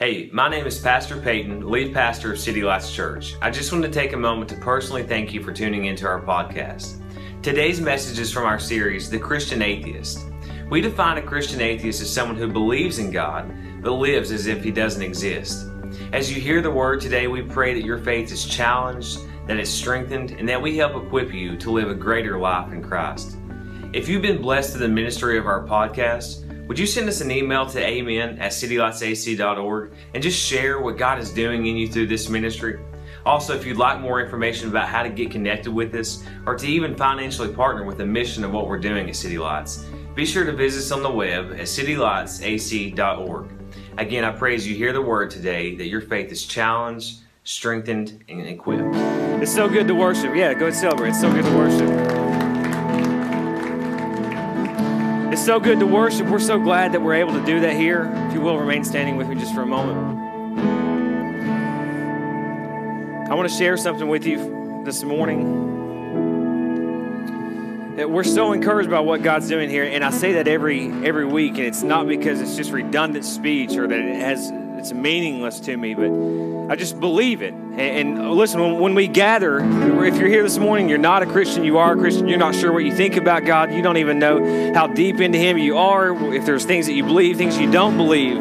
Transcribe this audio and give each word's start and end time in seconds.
Hey, 0.00 0.30
my 0.32 0.48
name 0.48 0.66
is 0.66 0.78
Pastor 0.78 1.20
Peyton, 1.20 1.68
lead 1.68 1.92
pastor 1.92 2.32
of 2.32 2.38
City 2.38 2.62
Lights 2.62 2.90
Church. 2.90 3.34
I 3.42 3.50
just 3.50 3.70
want 3.70 3.84
to 3.84 3.90
take 3.90 4.14
a 4.14 4.16
moment 4.16 4.48
to 4.48 4.56
personally 4.56 5.02
thank 5.02 5.34
you 5.34 5.42
for 5.42 5.52
tuning 5.52 5.84
into 5.84 6.06
our 6.06 6.22
podcast. 6.22 7.02
Today's 7.42 7.82
message 7.82 8.18
is 8.18 8.32
from 8.32 8.46
our 8.46 8.58
series, 8.58 9.10
The 9.10 9.18
Christian 9.18 9.60
Atheist. 9.60 10.24
We 10.70 10.80
define 10.80 11.18
a 11.18 11.22
Christian 11.22 11.60
atheist 11.60 12.00
as 12.00 12.10
someone 12.10 12.38
who 12.38 12.50
believes 12.50 12.98
in 12.98 13.10
God, 13.10 13.52
but 13.82 13.92
lives 13.92 14.32
as 14.32 14.46
if 14.46 14.64
he 14.64 14.70
doesn't 14.70 15.02
exist. 15.02 15.68
As 16.14 16.34
you 16.34 16.40
hear 16.40 16.62
the 16.62 16.70
word 16.70 17.02
today, 17.02 17.26
we 17.26 17.42
pray 17.42 17.74
that 17.74 17.84
your 17.84 17.98
faith 17.98 18.32
is 18.32 18.46
challenged, 18.46 19.18
that 19.46 19.58
it's 19.58 19.68
strengthened, 19.68 20.30
and 20.30 20.48
that 20.48 20.62
we 20.62 20.78
help 20.78 20.96
equip 20.96 21.30
you 21.30 21.58
to 21.58 21.70
live 21.70 21.90
a 21.90 21.94
greater 21.94 22.38
life 22.38 22.72
in 22.72 22.82
Christ. 22.82 23.36
If 23.92 24.08
you've 24.08 24.22
been 24.22 24.40
blessed 24.40 24.70
through 24.70 24.80
the 24.80 24.88
ministry 24.88 25.36
of 25.36 25.44
our 25.44 25.66
podcast, 25.66 26.49
would 26.70 26.78
you 26.78 26.86
send 26.86 27.08
us 27.08 27.20
an 27.20 27.32
email 27.32 27.66
to 27.66 27.84
amen 27.84 28.38
at 28.38 28.52
citylightsac.org 28.52 29.92
and 30.14 30.22
just 30.22 30.40
share 30.40 30.80
what 30.80 30.96
God 30.96 31.18
is 31.18 31.32
doing 31.32 31.66
in 31.66 31.76
you 31.76 31.88
through 31.88 32.06
this 32.06 32.28
ministry? 32.28 32.78
Also, 33.26 33.56
if 33.56 33.66
you'd 33.66 33.76
like 33.76 33.98
more 33.98 34.22
information 34.22 34.68
about 34.68 34.86
how 34.86 35.02
to 35.02 35.08
get 35.08 35.32
connected 35.32 35.72
with 35.72 35.92
us 35.96 36.24
or 36.46 36.54
to 36.54 36.68
even 36.68 36.94
financially 36.94 37.52
partner 37.52 37.82
with 37.82 37.98
the 37.98 38.06
mission 38.06 38.44
of 38.44 38.52
what 38.52 38.68
we're 38.68 38.78
doing 38.78 39.08
at 39.08 39.16
City 39.16 39.36
Lights, 39.36 39.84
be 40.14 40.24
sure 40.24 40.44
to 40.44 40.52
visit 40.52 40.78
us 40.78 40.92
on 40.92 41.02
the 41.02 41.10
web 41.10 41.50
at 41.50 41.62
citylightsac.org. 41.62 43.48
Again, 43.98 44.22
I 44.22 44.30
pray 44.30 44.54
as 44.54 44.64
you 44.64 44.76
hear 44.76 44.92
the 44.92 45.02
word 45.02 45.28
today 45.28 45.74
that 45.74 45.88
your 45.88 46.00
faith 46.00 46.30
is 46.30 46.46
challenged, 46.46 47.22
strengthened, 47.42 48.22
and 48.28 48.46
equipped. 48.46 48.94
It's 49.42 49.52
so 49.52 49.68
good 49.68 49.88
to 49.88 49.94
worship. 49.96 50.36
Yeah, 50.36 50.54
go 50.54 50.66
ahead, 50.66 50.78
celebrate. 50.78 51.08
It's 51.08 51.20
so 51.20 51.32
good 51.32 51.46
to 51.46 51.56
worship. 51.56 52.19
It's 55.32 55.44
so 55.44 55.60
good 55.60 55.78
to 55.78 55.86
worship. 55.86 56.26
We're 56.26 56.40
so 56.40 56.58
glad 56.58 56.90
that 56.92 57.02
we're 57.02 57.14
able 57.14 57.34
to 57.34 57.46
do 57.46 57.60
that 57.60 57.76
here. 57.76 58.10
If 58.26 58.34
you 58.34 58.40
will, 58.40 58.58
remain 58.58 58.82
standing 58.82 59.16
with 59.16 59.28
me 59.28 59.36
just 59.36 59.54
for 59.54 59.62
a 59.62 59.66
moment. 59.66 60.18
I 63.30 63.34
want 63.34 63.48
to 63.48 63.54
share 63.54 63.76
something 63.76 64.08
with 64.08 64.26
you 64.26 64.82
this 64.84 65.04
morning. 65.04 65.68
That 67.94 68.10
we're 68.10 68.24
so 68.24 68.50
encouraged 68.50 68.90
by 68.90 68.98
what 68.98 69.22
God's 69.22 69.46
doing 69.46 69.70
here, 69.70 69.84
and 69.84 70.02
I 70.04 70.10
say 70.10 70.32
that 70.32 70.48
every 70.48 70.90
every 71.06 71.26
week, 71.26 71.52
and 71.58 71.66
it's 71.66 71.84
not 71.84 72.08
because 72.08 72.40
it's 72.40 72.56
just 72.56 72.72
redundant 72.72 73.24
speech 73.24 73.76
or 73.76 73.86
that 73.86 74.00
it 74.00 74.16
has 74.16 74.50
it's 74.80 74.94
meaningless 74.94 75.60
to 75.60 75.76
me, 75.76 75.94
but 75.94 76.10
I 76.72 76.74
just 76.74 76.98
believe 76.98 77.42
it. 77.42 77.52
And, 77.52 77.78
and 77.78 78.30
listen, 78.32 78.60
when, 78.60 78.80
when, 78.80 78.94
we 78.94 79.08
gather, 79.08 79.60
if 80.04 80.16
you're 80.16 80.28
here 80.28 80.42
this 80.42 80.56
morning, 80.56 80.88
you're 80.88 80.96
not 80.96 81.22
a 81.22 81.26
Christian, 81.26 81.64
you 81.64 81.76
are 81.76 81.92
a 81.92 81.96
Christian, 81.96 82.28
you're 82.28 82.38
not 82.38 82.54
sure 82.54 82.72
what 82.72 82.84
you 82.84 82.92
think 82.92 83.16
about 83.16 83.44
God, 83.44 83.74
you 83.74 83.82
don't 83.82 83.98
even 83.98 84.18
know 84.18 84.72
how 84.72 84.86
deep 84.86 85.20
into 85.20 85.36
Him 85.38 85.58
you 85.58 85.76
are, 85.76 86.14
if 86.34 86.46
there's 86.46 86.64
things 86.64 86.86
that 86.86 86.94
you 86.94 87.04
believe, 87.04 87.36
things 87.36 87.58
you 87.58 87.70
don't 87.70 87.98
believe. 87.98 88.38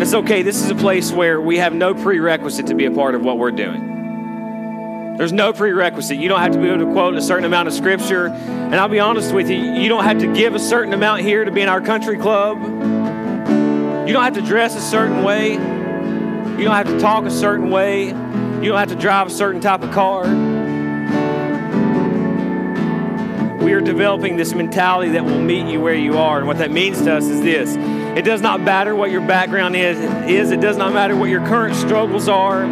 It's 0.00 0.14
okay. 0.14 0.40
This 0.40 0.62
is 0.62 0.70
a 0.70 0.74
place 0.74 1.12
where 1.12 1.38
we 1.38 1.58
have 1.58 1.74
no 1.74 1.92
prerequisite 1.94 2.68
to 2.68 2.74
be 2.74 2.86
a 2.86 2.90
part 2.90 3.14
of 3.14 3.22
what 3.22 3.36
we're 3.36 3.50
doing. 3.50 5.16
There's 5.18 5.34
no 5.34 5.52
prerequisite. 5.52 6.16
You 6.16 6.30
don't 6.30 6.40
have 6.40 6.52
to 6.52 6.58
be 6.58 6.68
able 6.68 6.86
to 6.86 6.92
quote 6.92 7.14
a 7.14 7.20
certain 7.20 7.44
amount 7.44 7.68
of 7.68 7.74
scripture. 7.74 8.28
And 8.28 8.76
I'll 8.76 8.88
be 8.88 9.00
honest 9.00 9.34
with 9.34 9.50
you, 9.50 9.58
you 9.58 9.90
don't 9.90 10.04
have 10.04 10.20
to 10.20 10.32
give 10.32 10.54
a 10.54 10.58
certain 10.58 10.94
amount 10.94 11.20
here 11.20 11.44
to 11.44 11.50
be 11.50 11.60
in 11.60 11.68
our 11.68 11.82
country 11.82 12.16
club. 12.16 12.56
You 14.06 14.14
don't 14.14 14.24
have 14.24 14.34
to 14.34 14.42
dress 14.42 14.74
a 14.76 14.80
certain 14.80 15.22
way. 15.22 15.52
You 15.52 16.64
don't 16.64 16.74
have 16.74 16.88
to 16.88 16.98
talk 16.98 17.24
a 17.24 17.30
certain 17.30 17.70
way. 17.70 18.06
You 18.06 18.68
don't 18.68 18.78
have 18.78 18.88
to 18.88 18.96
drive 18.96 19.28
a 19.28 19.30
certain 19.30 19.60
type 19.60 19.82
of 19.82 19.92
car. 19.92 20.24
We 23.62 23.72
are 23.72 23.80
developing 23.80 24.36
this 24.36 24.54
mentality 24.54 25.12
that 25.12 25.24
will 25.24 25.40
meet 25.40 25.70
you 25.70 25.80
where 25.80 25.94
you 25.94 26.18
are. 26.18 26.38
And 26.38 26.46
what 26.46 26.58
that 26.58 26.70
means 26.70 27.02
to 27.02 27.14
us 27.14 27.24
is 27.24 27.40
this 27.42 27.76
it 28.16 28.24
does 28.24 28.40
not 28.40 28.60
matter 28.60 28.96
what 28.96 29.10
your 29.10 29.20
background 29.20 29.76
is, 29.76 29.98
is. 30.28 30.50
it 30.50 30.60
does 30.60 30.76
not 30.76 30.92
matter 30.92 31.14
what 31.14 31.30
your 31.30 31.46
current 31.46 31.76
struggles 31.76 32.28
are. 32.28 32.64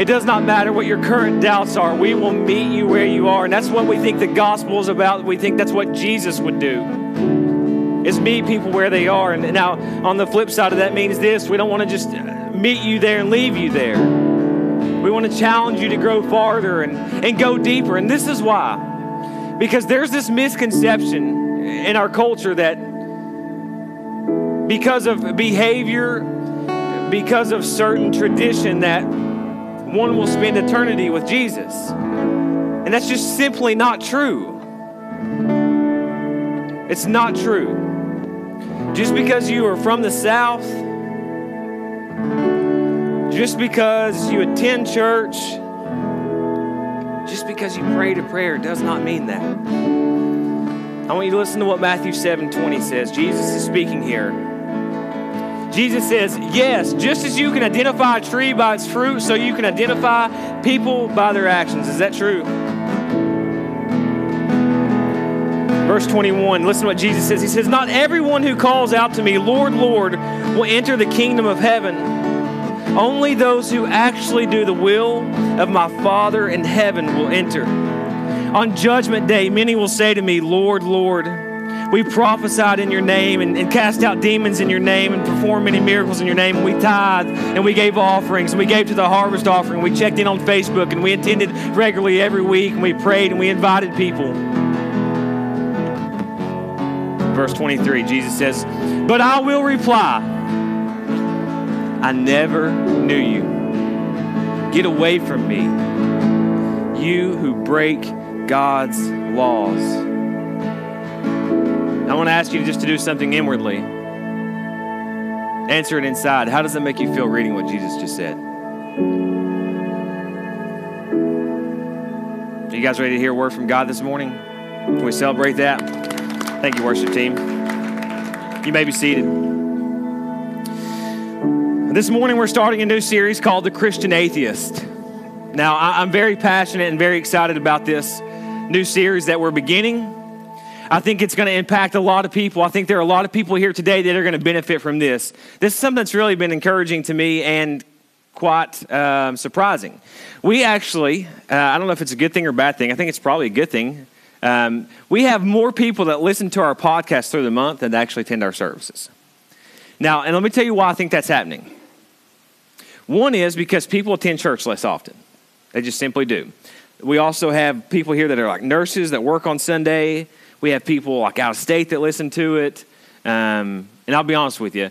It 0.00 0.06
does 0.06 0.24
not 0.24 0.44
matter 0.44 0.72
what 0.72 0.86
your 0.86 1.02
current 1.02 1.42
doubts 1.42 1.76
are. 1.76 1.94
We 1.94 2.14
will 2.14 2.32
meet 2.32 2.72
you 2.74 2.86
where 2.86 3.04
you 3.04 3.28
are. 3.28 3.44
And 3.44 3.52
that's 3.52 3.68
what 3.68 3.86
we 3.86 3.98
think 3.98 4.20
the 4.20 4.26
gospel 4.26 4.80
is 4.80 4.88
about. 4.88 5.24
We 5.24 5.36
think 5.36 5.58
that's 5.58 5.72
what 5.72 5.92
Jesus 5.92 6.40
would 6.40 6.58
do 6.58 6.97
is 8.04 8.20
meet 8.20 8.46
people 8.46 8.70
where 8.70 8.90
they 8.90 9.08
are. 9.08 9.32
And 9.32 9.52
now, 9.52 9.72
on 10.06 10.16
the 10.16 10.26
flip 10.26 10.50
side 10.50 10.72
of 10.72 10.78
that 10.78 10.94
means 10.94 11.18
this 11.18 11.48
we 11.48 11.56
don't 11.56 11.70
want 11.70 11.82
to 11.82 11.88
just 11.88 12.10
meet 12.54 12.82
you 12.82 12.98
there 12.98 13.20
and 13.20 13.30
leave 13.30 13.56
you 13.56 13.70
there. 13.70 13.98
We 15.02 15.10
want 15.10 15.30
to 15.30 15.38
challenge 15.38 15.80
you 15.80 15.88
to 15.90 15.96
grow 15.96 16.28
farther 16.28 16.82
and, 16.82 17.24
and 17.24 17.38
go 17.38 17.56
deeper. 17.58 17.96
And 17.96 18.10
this 18.10 18.26
is 18.26 18.42
why. 18.42 19.56
Because 19.58 19.86
there's 19.86 20.10
this 20.10 20.28
misconception 20.28 21.64
in 21.64 21.96
our 21.96 22.08
culture 22.08 22.54
that 22.54 22.76
because 24.68 25.06
of 25.06 25.36
behavior, 25.36 26.20
because 27.10 27.52
of 27.52 27.64
certain 27.64 28.12
tradition, 28.12 28.80
that 28.80 29.02
one 29.02 30.16
will 30.16 30.26
spend 30.26 30.58
eternity 30.58 31.10
with 31.10 31.26
Jesus. 31.26 31.72
And 31.90 32.92
that's 32.92 33.08
just 33.08 33.36
simply 33.36 33.74
not 33.74 34.00
true. 34.00 34.56
It's 36.90 37.06
not 37.06 37.34
true. 37.34 37.87
Just 38.98 39.14
because 39.14 39.48
you 39.48 39.64
are 39.64 39.76
from 39.76 40.02
the 40.02 40.10
South, 40.10 40.64
just 43.32 43.56
because 43.56 44.28
you 44.28 44.40
attend 44.40 44.88
church, 44.88 45.36
just 47.30 47.46
because 47.46 47.76
you 47.76 47.84
pray 47.94 48.14
to 48.14 48.24
prayer 48.24 48.58
does 48.58 48.82
not 48.82 49.04
mean 49.04 49.26
that. 49.26 49.40
I 49.40 51.14
want 51.14 51.26
you 51.26 51.30
to 51.30 51.38
listen 51.38 51.60
to 51.60 51.64
what 51.64 51.80
Matthew 51.80 52.12
7 52.12 52.50
20 52.50 52.80
says. 52.80 53.12
Jesus 53.12 53.50
is 53.50 53.64
speaking 53.64 54.02
here. 54.02 54.32
Jesus 55.72 56.08
says, 56.08 56.36
Yes, 56.52 56.92
just 56.94 57.24
as 57.24 57.38
you 57.38 57.52
can 57.52 57.62
identify 57.62 58.16
a 58.16 58.20
tree 58.20 58.52
by 58.52 58.74
its 58.74 58.88
fruit, 58.88 59.20
so 59.20 59.34
you 59.34 59.54
can 59.54 59.64
identify 59.64 60.60
people 60.62 61.06
by 61.06 61.32
their 61.32 61.46
actions. 61.46 61.86
Is 61.86 61.98
that 61.98 62.14
true? 62.14 62.42
Verse 65.88 66.06
21, 66.06 66.66
listen 66.66 66.82
to 66.82 66.88
what 66.88 66.98
Jesus 66.98 67.26
says. 67.26 67.40
He 67.40 67.48
says, 67.48 67.66
Not 67.66 67.88
everyone 67.88 68.42
who 68.42 68.54
calls 68.56 68.92
out 68.92 69.14
to 69.14 69.22
me, 69.22 69.38
Lord, 69.38 69.72
Lord, 69.72 70.16
will 70.16 70.64
enter 70.64 70.98
the 70.98 71.06
kingdom 71.06 71.46
of 71.46 71.60
heaven. 71.60 71.96
Only 72.94 73.32
those 73.34 73.70
who 73.70 73.86
actually 73.86 74.44
do 74.44 74.66
the 74.66 74.74
will 74.74 75.20
of 75.58 75.70
my 75.70 75.88
Father 76.02 76.46
in 76.46 76.62
heaven 76.62 77.06
will 77.16 77.28
enter. 77.28 77.64
On 77.64 78.76
judgment 78.76 79.26
day, 79.26 79.48
many 79.48 79.74
will 79.76 79.88
say 79.88 80.12
to 80.12 80.20
me, 80.20 80.42
Lord, 80.42 80.82
Lord, 80.82 81.26
we 81.90 82.02
prophesied 82.02 82.80
in 82.80 82.90
your 82.90 83.00
name 83.00 83.40
and, 83.40 83.56
and, 83.56 83.72
cast 83.72 84.02
out 84.02 84.20
demons 84.20 84.60
in 84.60 84.68
your 84.68 84.80
name 84.80 85.14
and 85.14 85.24
performed 85.24 85.64
many 85.64 85.80
miracles 85.80 86.20
in 86.20 86.26
your 86.26 86.36
name. 86.36 86.56
And 86.56 86.66
we 86.66 86.72
tithed 86.72 87.30
and 87.30 87.64
we 87.64 87.72
gave 87.72 87.96
offerings 87.96 88.52
and 88.52 88.58
we 88.58 88.66
gave 88.66 88.88
to 88.88 88.94
the 88.94 89.08
harvest 89.08 89.48
offering. 89.48 89.80
We 89.80 89.96
checked 89.96 90.18
in 90.18 90.26
on 90.26 90.38
Facebook 90.40 90.92
and 90.92 91.02
we 91.02 91.14
attended 91.14 91.50
regularly 91.74 92.20
every 92.20 92.42
week 92.42 92.72
and 92.72 92.82
we 92.82 92.92
prayed 92.92 93.30
and 93.30 93.40
we 93.40 93.48
invited 93.48 93.96
people 93.96 94.34
verse 97.38 97.52
23, 97.52 98.02
Jesus 98.02 98.36
says, 98.36 98.64
But 99.06 99.20
I 99.20 99.38
will 99.38 99.62
reply, 99.62 100.18
I 102.02 102.10
never 102.10 102.72
knew 102.72 103.14
you. 103.16 103.42
Get 104.72 104.84
away 104.84 105.20
from 105.20 105.46
me, 105.46 105.62
you 107.00 107.36
who 107.36 107.54
break 107.54 108.02
God's 108.48 108.98
laws. 109.08 109.80
I 112.08 112.14
want 112.14 112.26
to 112.26 112.32
ask 112.32 112.52
you 112.52 112.64
just 112.64 112.80
to 112.80 112.88
do 112.88 112.98
something 112.98 113.32
inwardly. 113.32 113.76
Answer 115.72 115.96
it 115.96 116.04
inside. 116.04 116.48
How 116.48 116.62
does 116.62 116.74
it 116.74 116.80
make 116.80 116.98
you 116.98 117.14
feel 117.14 117.28
reading 117.28 117.54
what 117.54 117.68
Jesus 117.68 117.94
just 118.00 118.16
said? 118.16 118.36
Are 122.66 122.74
you 122.74 122.82
guys 122.82 122.98
ready 122.98 123.14
to 123.14 123.20
hear 123.20 123.30
a 123.30 123.34
word 123.34 123.52
from 123.52 123.68
God 123.68 123.86
this 123.86 124.00
morning? 124.00 124.30
Can 124.32 125.04
we 125.04 125.12
celebrate 125.12 125.52
that? 125.52 126.07
Thank 126.60 126.76
you, 126.76 126.84
worship 126.84 127.12
team. 127.12 127.36
You 128.66 128.72
may 128.72 128.82
be 128.82 128.90
seated. 128.90 129.24
This 131.94 132.10
morning, 132.10 132.36
we're 132.36 132.48
starting 132.48 132.82
a 132.82 132.86
new 132.86 133.00
series 133.00 133.40
called 133.40 133.62
The 133.62 133.70
Christian 133.70 134.12
Atheist. 134.12 134.84
Now, 135.54 135.78
I'm 135.78 136.10
very 136.10 136.34
passionate 136.34 136.88
and 136.88 136.98
very 136.98 137.16
excited 137.16 137.56
about 137.56 137.86
this 137.86 138.20
new 138.70 138.82
series 138.84 139.26
that 139.26 139.40
we're 139.40 139.52
beginning. 139.52 140.02
I 140.90 140.98
think 140.98 141.22
it's 141.22 141.36
going 141.36 141.46
to 141.46 141.52
impact 141.52 141.94
a 141.94 142.00
lot 142.00 142.24
of 142.24 142.32
people. 142.32 142.62
I 142.62 142.68
think 142.70 142.88
there 142.88 142.98
are 142.98 143.02
a 143.02 143.06
lot 143.06 143.24
of 143.24 143.30
people 143.30 143.54
here 143.54 143.72
today 143.72 144.02
that 144.02 144.16
are 144.16 144.22
going 144.22 144.32
to 144.32 144.40
benefit 144.40 144.82
from 144.82 144.98
this. 144.98 145.32
This 145.60 145.74
is 145.74 145.78
something 145.78 145.94
that's 145.94 146.12
really 146.12 146.34
been 146.34 146.50
encouraging 146.50 147.04
to 147.04 147.14
me 147.14 147.44
and 147.44 147.84
quite 148.34 148.90
um, 148.90 149.36
surprising. 149.36 150.00
We 150.42 150.64
actually, 150.64 151.26
uh, 151.48 151.54
I 151.54 151.78
don't 151.78 151.86
know 151.86 151.92
if 151.92 152.02
it's 152.02 152.10
a 152.12 152.16
good 152.16 152.34
thing 152.34 152.46
or 152.46 152.50
a 152.50 152.52
bad 152.52 152.78
thing, 152.78 152.90
I 152.90 152.96
think 152.96 153.10
it's 153.10 153.20
probably 153.20 153.46
a 153.46 153.50
good 153.50 153.70
thing. 153.70 154.08
Um, 154.42 154.88
we 155.08 155.24
have 155.24 155.44
more 155.44 155.72
people 155.72 156.06
that 156.06 156.20
listen 156.20 156.50
to 156.50 156.60
our 156.60 156.74
podcast 156.74 157.30
through 157.30 157.44
the 157.44 157.50
month 157.50 157.80
than 157.80 157.94
actually 157.94 158.22
attend 158.22 158.42
our 158.42 158.52
services. 158.52 159.10
Now, 160.00 160.22
and 160.22 160.34
let 160.34 160.42
me 160.42 160.50
tell 160.50 160.64
you 160.64 160.74
why 160.74 160.90
I 160.90 160.94
think 160.94 161.10
that's 161.10 161.28
happening. 161.28 161.74
One 163.06 163.34
is 163.34 163.56
because 163.56 163.86
people 163.86 164.12
attend 164.14 164.38
church 164.38 164.66
less 164.66 164.84
often, 164.84 165.16
they 165.72 165.82
just 165.82 165.98
simply 165.98 166.24
do. 166.24 166.52
We 167.00 167.18
also 167.18 167.50
have 167.50 167.88
people 167.90 168.12
here 168.12 168.28
that 168.28 168.38
are 168.38 168.46
like 168.46 168.62
nurses 168.62 169.12
that 169.12 169.22
work 169.22 169.46
on 169.46 169.58
Sunday. 169.58 170.26
We 170.60 170.70
have 170.70 170.84
people 170.84 171.20
like 171.20 171.38
out 171.38 171.52
of 171.52 171.56
state 171.56 171.90
that 171.90 172.00
listen 172.00 172.30
to 172.30 172.56
it. 172.56 172.84
Um, 173.24 173.88
and 174.06 174.16
I'll 174.16 174.24
be 174.24 174.34
honest 174.34 174.58
with 174.58 174.74
you, 174.74 174.90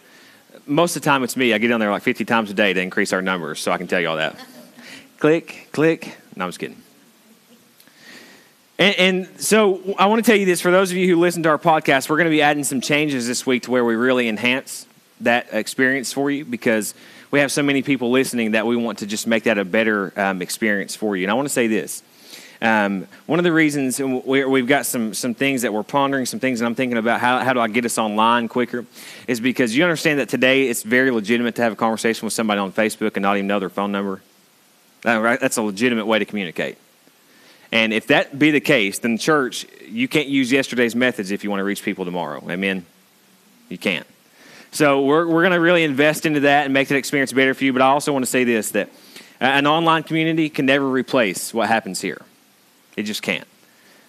most 0.65 0.95
of 0.95 1.01
the 1.01 1.05
time 1.05 1.23
it's 1.23 1.35
me. 1.35 1.53
I 1.53 1.57
get 1.57 1.71
on 1.71 1.79
there 1.79 1.91
like 1.91 2.03
50 2.03 2.23
times 2.25 2.49
a 2.49 2.53
day 2.53 2.73
to 2.73 2.81
increase 2.81 3.13
our 3.13 3.21
numbers, 3.21 3.59
so 3.59 3.71
I 3.71 3.77
can 3.77 3.87
tell 3.87 3.99
you 3.99 4.09
all 4.09 4.17
that. 4.17 4.39
click, 5.19 5.69
click. 5.71 6.17
No, 6.35 6.45
I'm 6.45 6.49
just 6.49 6.59
kidding. 6.59 6.81
And, 8.79 8.95
and, 8.99 9.41
so 9.41 9.95
I 9.97 10.05
want 10.05 10.23
to 10.23 10.31
tell 10.31 10.39
you 10.39 10.45
this 10.45 10.61
for 10.61 10.69
those 10.69 10.91
of 10.91 10.97
you 10.97 11.07
who 11.07 11.19
listen 11.19 11.41
to 11.43 11.49
our 11.49 11.57
podcast, 11.57 12.09
we're 12.09 12.17
going 12.17 12.25
to 12.25 12.31
be 12.31 12.43
adding 12.43 12.63
some 12.63 12.79
changes 12.79 13.27
this 13.27 13.45
week 13.45 13.63
to 13.63 13.71
where 13.71 13.83
we 13.83 13.95
really 13.95 14.27
enhance 14.27 14.85
that 15.21 15.47
experience 15.51 16.13
for 16.13 16.29
you 16.29 16.45
because 16.45 16.93
we 17.31 17.39
have 17.39 17.51
so 17.51 17.63
many 17.63 17.81
people 17.81 18.11
listening 18.11 18.51
that 18.51 18.67
we 18.67 18.75
want 18.75 18.99
to 18.99 19.07
just 19.07 19.25
make 19.25 19.45
that 19.45 19.57
a 19.57 19.65
better 19.65 20.13
um, 20.15 20.43
experience 20.43 20.95
for 20.95 21.17
you. 21.17 21.23
And 21.23 21.31
I 21.31 21.33
want 21.33 21.47
to 21.47 21.53
say 21.53 21.65
this. 21.65 22.03
Um, 22.61 23.07
one 23.25 23.39
of 23.39 23.43
the 23.43 23.51
reasons 23.51 23.99
we, 23.99 24.39
have 24.39 24.67
got 24.67 24.85
some, 24.85 25.13
some 25.13 25.33
things 25.33 25.63
that 25.63 25.73
we're 25.73 25.83
pondering, 25.83 26.25
some 26.25 26.39
things 26.39 26.59
that 26.59 26.65
I'm 26.65 26.75
thinking 26.75 26.97
about 26.97 27.19
how, 27.19 27.39
how 27.39 27.53
do 27.53 27.59
I 27.59 27.67
get 27.67 27.83
us 27.85 27.97
online 27.97 28.47
quicker, 28.47 28.85
is 29.27 29.39
because 29.39 29.75
you 29.75 29.83
understand 29.83 30.19
that 30.19 30.29
today 30.29 30.67
it's 30.67 30.83
very 30.83 31.11
legitimate 31.11 31.55
to 31.55 31.63
have 31.63 31.73
a 31.73 31.75
conversation 31.75 32.25
with 32.25 32.33
somebody 32.33 32.59
on 32.59 32.71
Facebook 32.71 33.15
and 33.15 33.23
not 33.23 33.37
even 33.37 33.47
know 33.47 33.59
their 33.59 33.69
phone 33.69 33.91
number. 33.91 34.21
That's 35.01 35.57
a 35.57 35.61
legitimate 35.61 36.05
way 36.05 36.19
to 36.19 36.25
communicate. 36.25 36.77
And 37.71 37.93
if 37.93 38.07
that 38.07 38.37
be 38.37 38.51
the 38.51 38.61
case, 38.61 38.99
then 38.99 39.17
church, 39.17 39.65
you 39.87 40.07
can't 40.07 40.27
use 40.27 40.51
yesterday's 40.51 40.95
methods 40.95 41.31
if 41.31 41.43
you 41.43 41.49
want 41.49 41.59
to 41.59 41.65
reach 41.65 41.83
people 41.83 42.05
tomorrow. 42.05 42.41
Amen? 42.49 42.85
You 43.69 43.77
can't. 43.77 44.07
So 44.71 45.01
we're, 45.01 45.27
we're 45.27 45.41
going 45.41 45.53
to 45.53 45.59
really 45.59 45.83
invest 45.83 46.25
into 46.25 46.41
that 46.41 46.65
and 46.65 46.73
make 46.73 46.87
that 46.89 46.97
experience 46.97 47.33
better 47.33 47.53
for 47.53 47.63
you. 47.63 47.73
But 47.73 47.81
I 47.81 47.87
also 47.87 48.13
want 48.13 48.23
to 48.23 48.31
say 48.31 48.43
this 48.43 48.71
that 48.71 48.89
an 49.39 49.67
online 49.67 50.03
community 50.03 50.49
can 50.49 50.65
never 50.65 50.89
replace 50.89 51.53
what 51.53 51.67
happens 51.67 52.01
here. 52.01 52.21
It 52.95 53.03
just 53.03 53.21
can't. 53.21 53.47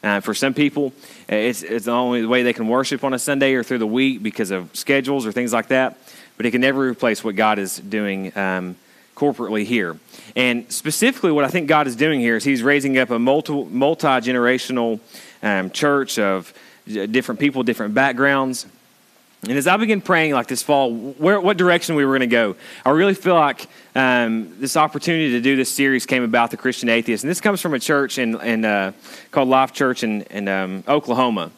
Uh, 0.02 0.20
for 0.20 0.32
some 0.32 0.54
people, 0.54 0.92
it's, 1.28 1.62
it's 1.62 1.86
the 1.86 1.90
only 1.90 2.24
way 2.24 2.42
they 2.44 2.52
can 2.52 2.68
worship 2.68 3.02
on 3.02 3.14
a 3.14 3.18
Sunday 3.18 3.54
or 3.54 3.62
through 3.62 3.78
the 3.78 3.86
week 3.86 4.22
because 4.22 4.50
of 4.50 4.74
schedules 4.74 5.26
or 5.26 5.32
things 5.32 5.52
like 5.52 5.68
that. 5.68 5.98
But 6.36 6.46
it 6.46 6.52
can 6.52 6.60
never 6.60 6.88
replace 6.88 7.24
what 7.24 7.34
God 7.34 7.58
is 7.58 7.78
doing 7.78 8.36
um, 8.36 8.76
corporately 9.18 9.64
here. 9.64 9.98
And 10.36 10.70
specifically, 10.72 11.32
what 11.32 11.44
I 11.44 11.48
think 11.48 11.68
God 11.68 11.86
is 11.86 11.96
doing 11.96 12.20
here 12.20 12.36
is 12.36 12.44
He's 12.44 12.62
raising 12.62 12.96
up 12.98 13.10
a 13.10 13.18
multi 13.18 13.52
generational 13.52 15.00
um, 15.42 15.70
church 15.70 16.18
of 16.18 16.52
different 16.86 17.40
people, 17.40 17.62
different 17.62 17.94
backgrounds. 17.94 18.66
And 19.42 19.52
as 19.52 19.68
I 19.68 19.76
begin 19.76 20.00
praying 20.00 20.32
like 20.32 20.48
this 20.48 20.62
fall, 20.62 20.92
where, 20.92 21.40
what 21.40 21.56
direction 21.56 21.94
we 21.94 22.04
were 22.04 22.10
going 22.10 22.28
to 22.28 22.34
go, 22.34 22.56
I 22.84 22.90
really 22.90 23.14
feel 23.14 23.34
like 23.34 23.68
um, 23.94 24.56
this 24.58 24.76
opportunity 24.76 25.30
to 25.30 25.40
do 25.40 25.54
this 25.54 25.70
series 25.70 26.06
came 26.06 26.24
about 26.24 26.50
the 26.50 26.56
Christian 26.56 26.88
Atheist. 26.88 27.22
And 27.22 27.30
this 27.30 27.40
comes 27.40 27.60
from 27.60 27.74
a 27.74 27.78
church 27.78 28.18
in, 28.18 28.40
in 28.40 28.64
uh, 28.64 28.92
called 29.30 29.48
Life 29.48 29.72
Church 29.72 30.02
in, 30.02 30.22
in 30.22 30.48
um, 30.48 30.82
Oklahoma. 30.88 31.52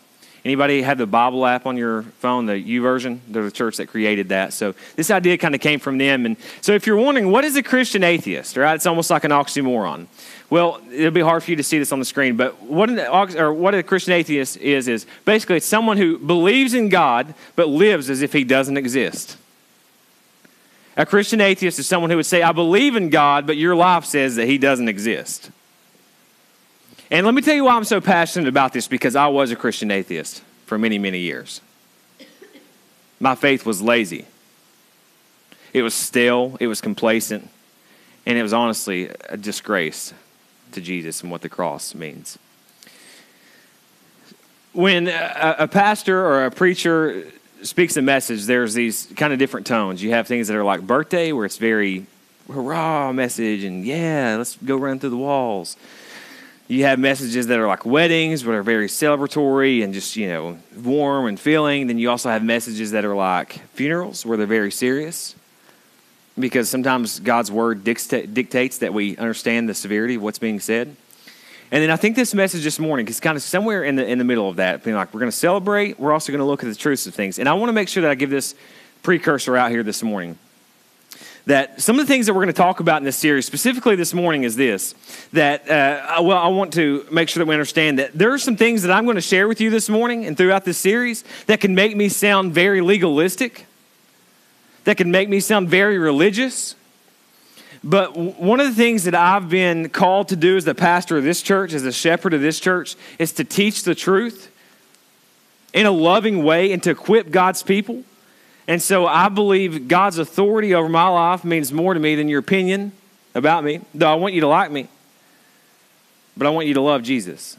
Anybody 0.45 0.81
have 0.83 0.97
the 0.97 1.07
Bible 1.07 1.45
app 1.45 1.67
on 1.67 1.77
your 1.77 2.03
phone, 2.03 2.47
the 2.47 2.55
YouVersion? 2.55 3.21
They're 3.29 3.45
the 3.45 3.51
church 3.51 3.77
that 3.77 3.89
created 3.89 4.31
that. 4.31 4.55
So 4.55 4.75
this 4.97 5.11
idea 5.11 5.37
kind 5.37 5.55
of 5.55 5.61
came 5.61 5.79
from 5.79 5.99
them. 5.99 6.25
And 6.25 6.37
so 6.63 6.73
if 6.73 6.87
you're 6.87 6.97
wondering, 6.97 7.31
what 7.31 7.45
is 7.45 7.57
a 7.57 7.63
Christian 7.63 8.03
atheist? 8.03 8.57
Right? 8.57 8.75
It's 8.75 8.87
almost 8.87 9.11
like 9.11 9.25
an 9.25 9.33
oxymoron. 9.33 10.07
Well, 10.49 10.81
it'll 10.91 11.11
be 11.11 11.21
hard 11.21 11.45
for 11.45 11.51
you 11.51 11.57
to 11.57 11.63
see 11.63 11.79
this 11.79 11.93
on 11.93 11.99
the 11.99 12.05
screen, 12.05 12.37
but 12.37 12.61
what, 12.63 12.91
an, 12.91 12.99
or 13.39 13.53
what 13.53 13.75
a 13.75 13.83
Christian 13.83 14.15
atheist 14.15 14.57
is, 14.57 14.89
is 14.89 15.07
basically 15.25 15.59
it's 15.59 15.67
someone 15.67 15.97
who 15.97 16.19
believes 16.19 16.75
in 16.75 16.89
God 16.89 17.35
but 17.55 17.69
lives 17.69 18.11
as 18.11 18.23
if 18.23 18.33
he 18.33 18.43
doesn't 18.43 18.77
exist. 18.77 19.37
A 20.97 21.07
Christian 21.07 21.41
atheist 21.41 21.79
is 21.79 21.87
someone 21.87 22.11
who 22.11 22.17
would 22.17 22.27
say, 22.27 22.43
I 22.43 22.53
believe 22.53 22.97
in 22.97 23.11
God, 23.11 23.47
but 23.47 23.57
your 23.57 23.77
life 23.77 24.05
says 24.05 24.37
that 24.37 24.47
he 24.47 24.59
doesn't 24.59 24.89
exist. 24.89 25.51
And 27.11 27.27
let 27.27 27.35
me 27.35 27.43
tell 27.43 27.55
you 27.55 27.65
why 27.65 27.75
I'm 27.75 27.85
so 27.85 28.01
passionate 28.01 28.47
about 28.47 28.73
this 28.73 28.87
because 28.87 29.17
I 29.17 29.27
was 29.27 29.51
a 29.51 29.57
Christian 29.57 29.91
atheist 29.91 30.43
for 30.67 30.79
many, 30.79 30.97
many 30.97 31.19
years. 31.19 31.61
My 33.19 33.35
faith 33.35 33.67
was 33.67 33.83
lazy, 33.83 34.27
it 35.73 35.83
was 35.83 35.93
stale, 35.93 36.57
it 36.61 36.69
was 36.69 36.81
complacent, 36.81 37.49
and 38.25 38.39
it 38.39 38.43
was 38.43 38.53
honestly 38.53 39.11
a 39.29 39.37
disgrace 39.37 40.15
to 40.73 40.81
Jesus 40.81 41.23
and 41.23 41.31
what 41.31 41.43
the 41.43 41.49
cross 41.49 41.95
means. 41.95 42.39
When 44.73 45.09
a, 45.09 45.57
a 45.59 45.69
pastor 45.69 46.25
or 46.25 46.47
a 46.47 46.51
preacher 46.51 47.27
speaks 47.63 47.97
a 47.97 48.03
message, 48.03 48.45
there's 48.45 48.73
these 48.73 49.09
kind 49.17 49.33
of 49.33 49.39
different 49.41 49.67
tones. 49.67 50.01
You 50.01 50.11
have 50.11 50.29
things 50.29 50.47
that 50.47 50.57
are 50.57 50.65
like 50.65 50.87
birthday, 50.87 51.33
where 51.33 51.45
it's 51.45 51.59
very 51.59 52.07
hurrah 52.47 53.13
message, 53.13 53.65
and 53.65 53.85
yeah, 53.85 54.37
let's 54.39 54.57
go 54.57 54.77
run 54.77 55.01
through 55.01 55.11
the 55.11 55.17
walls. 55.17 55.77
You 56.71 56.85
have 56.85 57.01
messages 57.01 57.49
that 57.49 57.59
are 57.59 57.67
like 57.67 57.85
weddings, 57.85 58.45
but 58.45 58.53
are 58.53 58.63
very 58.63 58.87
celebratory 58.87 59.83
and 59.83 59.93
just, 59.93 60.15
you 60.15 60.29
know, 60.29 60.57
warm 60.85 61.27
and 61.27 61.39
feeling. 61.39 61.89
Then 61.89 61.99
you 61.99 62.09
also 62.09 62.29
have 62.31 62.45
messages 62.45 62.93
that 62.93 63.05
are 63.05 63.17
like 63.17 63.55
funerals, 63.75 64.25
where 64.25 64.39
they're 64.39 64.47
very 64.47 64.71
serious. 64.71 65.35
Because 66.39 66.69
sometimes 66.69 67.19
God's 67.19 67.51
word 67.51 67.83
dictates 67.83 68.79
that 68.79 68.95
we 68.95 69.17
understand 69.17 69.69
the 69.69 69.75
severity 69.75 70.15
of 70.15 70.23
what's 70.23 70.39
being 70.39 70.61
said. 70.61 70.95
And 71.73 71.83
then 71.83 71.91
I 71.91 71.97
think 71.97 72.15
this 72.15 72.35
message 72.35 72.63
this 72.63 72.79
morning 72.79 73.09
is 73.09 73.19
kind 73.19 73.37
of 73.37 73.43
somewhere 73.43 73.83
in 73.83 73.97
the, 73.97 74.07
in 74.07 74.19
the 74.19 74.25
middle 74.25 74.49
of 74.49 74.55
that. 74.57 74.85
Being 74.85 74.95
like, 74.95 75.13
we're 75.13 75.21
going 75.21 75.33
to 75.33 75.37
celebrate, 75.37 75.99
we're 75.99 76.13
also 76.13 76.31
going 76.31 76.39
to 76.39 76.45
look 76.45 76.63
at 76.63 76.69
the 76.69 76.77
truths 76.77 77.05
of 77.09 77.17
things. 77.17 77.41
And 77.41 77.49
I 77.49 77.55
want 77.55 77.71
to 77.71 77.73
make 77.73 77.89
sure 77.89 78.03
that 78.03 78.13
I 78.13 78.15
give 78.15 78.31
this 78.31 78.55
precursor 79.03 79.57
out 79.57 79.73
here 79.73 79.83
this 79.83 80.05
morning 80.05 80.39
that 81.51 81.81
some 81.81 81.99
of 81.99 82.07
the 82.07 82.13
things 82.13 82.27
that 82.27 82.33
we're 82.33 82.43
going 82.43 82.55
to 82.55 82.63
talk 82.63 82.79
about 82.79 82.99
in 82.99 83.05
this 83.05 83.17
series, 83.17 83.45
specifically 83.45 83.97
this 83.97 84.15
morning, 84.15 84.45
is 84.45 84.55
this 84.55 84.95
that, 85.33 85.69
uh, 85.69 86.23
well, 86.23 86.39
I 86.39 86.47
want 86.47 86.73
to 86.75 87.05
make 87.11 87.29
sure 87.29 87.41
that 87.41 87.49
we 87.49 87.55
understand 87.55 87.99
that 87.99 88.13
there 88.15 88.33
are 88.33 88.39
some 88.39 88.57
things 88.57 88.83
that 88.83 88.93
I'm 88.93 89.05
going 89.05 89.17
to 89.17 89.21
share 89.21 89.49
with 89.49 89.61
you 89.61 89.69
this 89.69 89.89
morning 89.89 90.27
and 90.27 90.37
throughout 90.37 90.65
this 90.65 90.79
series 90.79 91.25
that 91.47 91.61
can 91.61 91.75
make 91.75 91.97
me 91.97 92.09
sound 92.09 92.53
very 92.53 92.81
legalistic, 92.81 93.67
that 94.85 94.97
can 94.97 95.11
make 95.11 95.29
me 95.29 95.41
sound 95.41 95.69
very 95.69 95.99
religious. 95.99 96.77
But 97.83 98.17
one 98.17 98.61
of 98.61 98.69
the 98.69 98.75
things 98.75 99.03
that 99.05 99.17
I've 99.17 99.49
been 99.49 99.89
called 99.89 100.29
to 100.29 100.37
do 100.37 100.57
as 100.57 100.65
the 100.65 100.75
pastor 100.75 101.17
of 101.17 101.25
this 101.25 101.43
church, 101.43 101.73
as 101.73 101.85
a 101.85 101.93
shepherd 101.93 102.33
of 102.33 102.43
this 102.43 102.61
church, 102.61 102.95
is 103.19 103.33
to 103.33 103.45
teach 103.45 103.83
the 103.83 103.97
truth 103.97 104.53
in 105.73 105.85
a 105.85 105.91
loving 105.91 106.45
way 106.45 106.71
and 106.73 106.81
to 106.85 106.91
equip 106.91 107.33
God's 107.33 107.65
people. 107.65 108.05
And 108.71 108.81
so 108.81 109.05
I 109.05 109.29
believe 109.29 109.89
God's 109.89 110.19
authority 110.19 110.77
over 110.77 110.89
my 110.89 111.09
life 111.09 111.43
means 111.43 111.73
more 111.73 111.93
to 111.93 111.99
me 111.99 112.15
than 112.15 112.29
your 112.29 112.39
opinion 112.39 112.93
about 113.35 113.65
me, 113.65 113.81
though 113.93 114.09
I 114.09 114.15
want 114.15 114.33
you 114.33 114.43
to 114.43 114.47
like 114.47 114.71
me. 114.71 114.87
But 116.37 116.47
I 116.47 116.51
want 116.51 116.69
you 116.69 116.75
to 116.75 116.81
love 116.81 117.03
Jesus. 117.03 117.57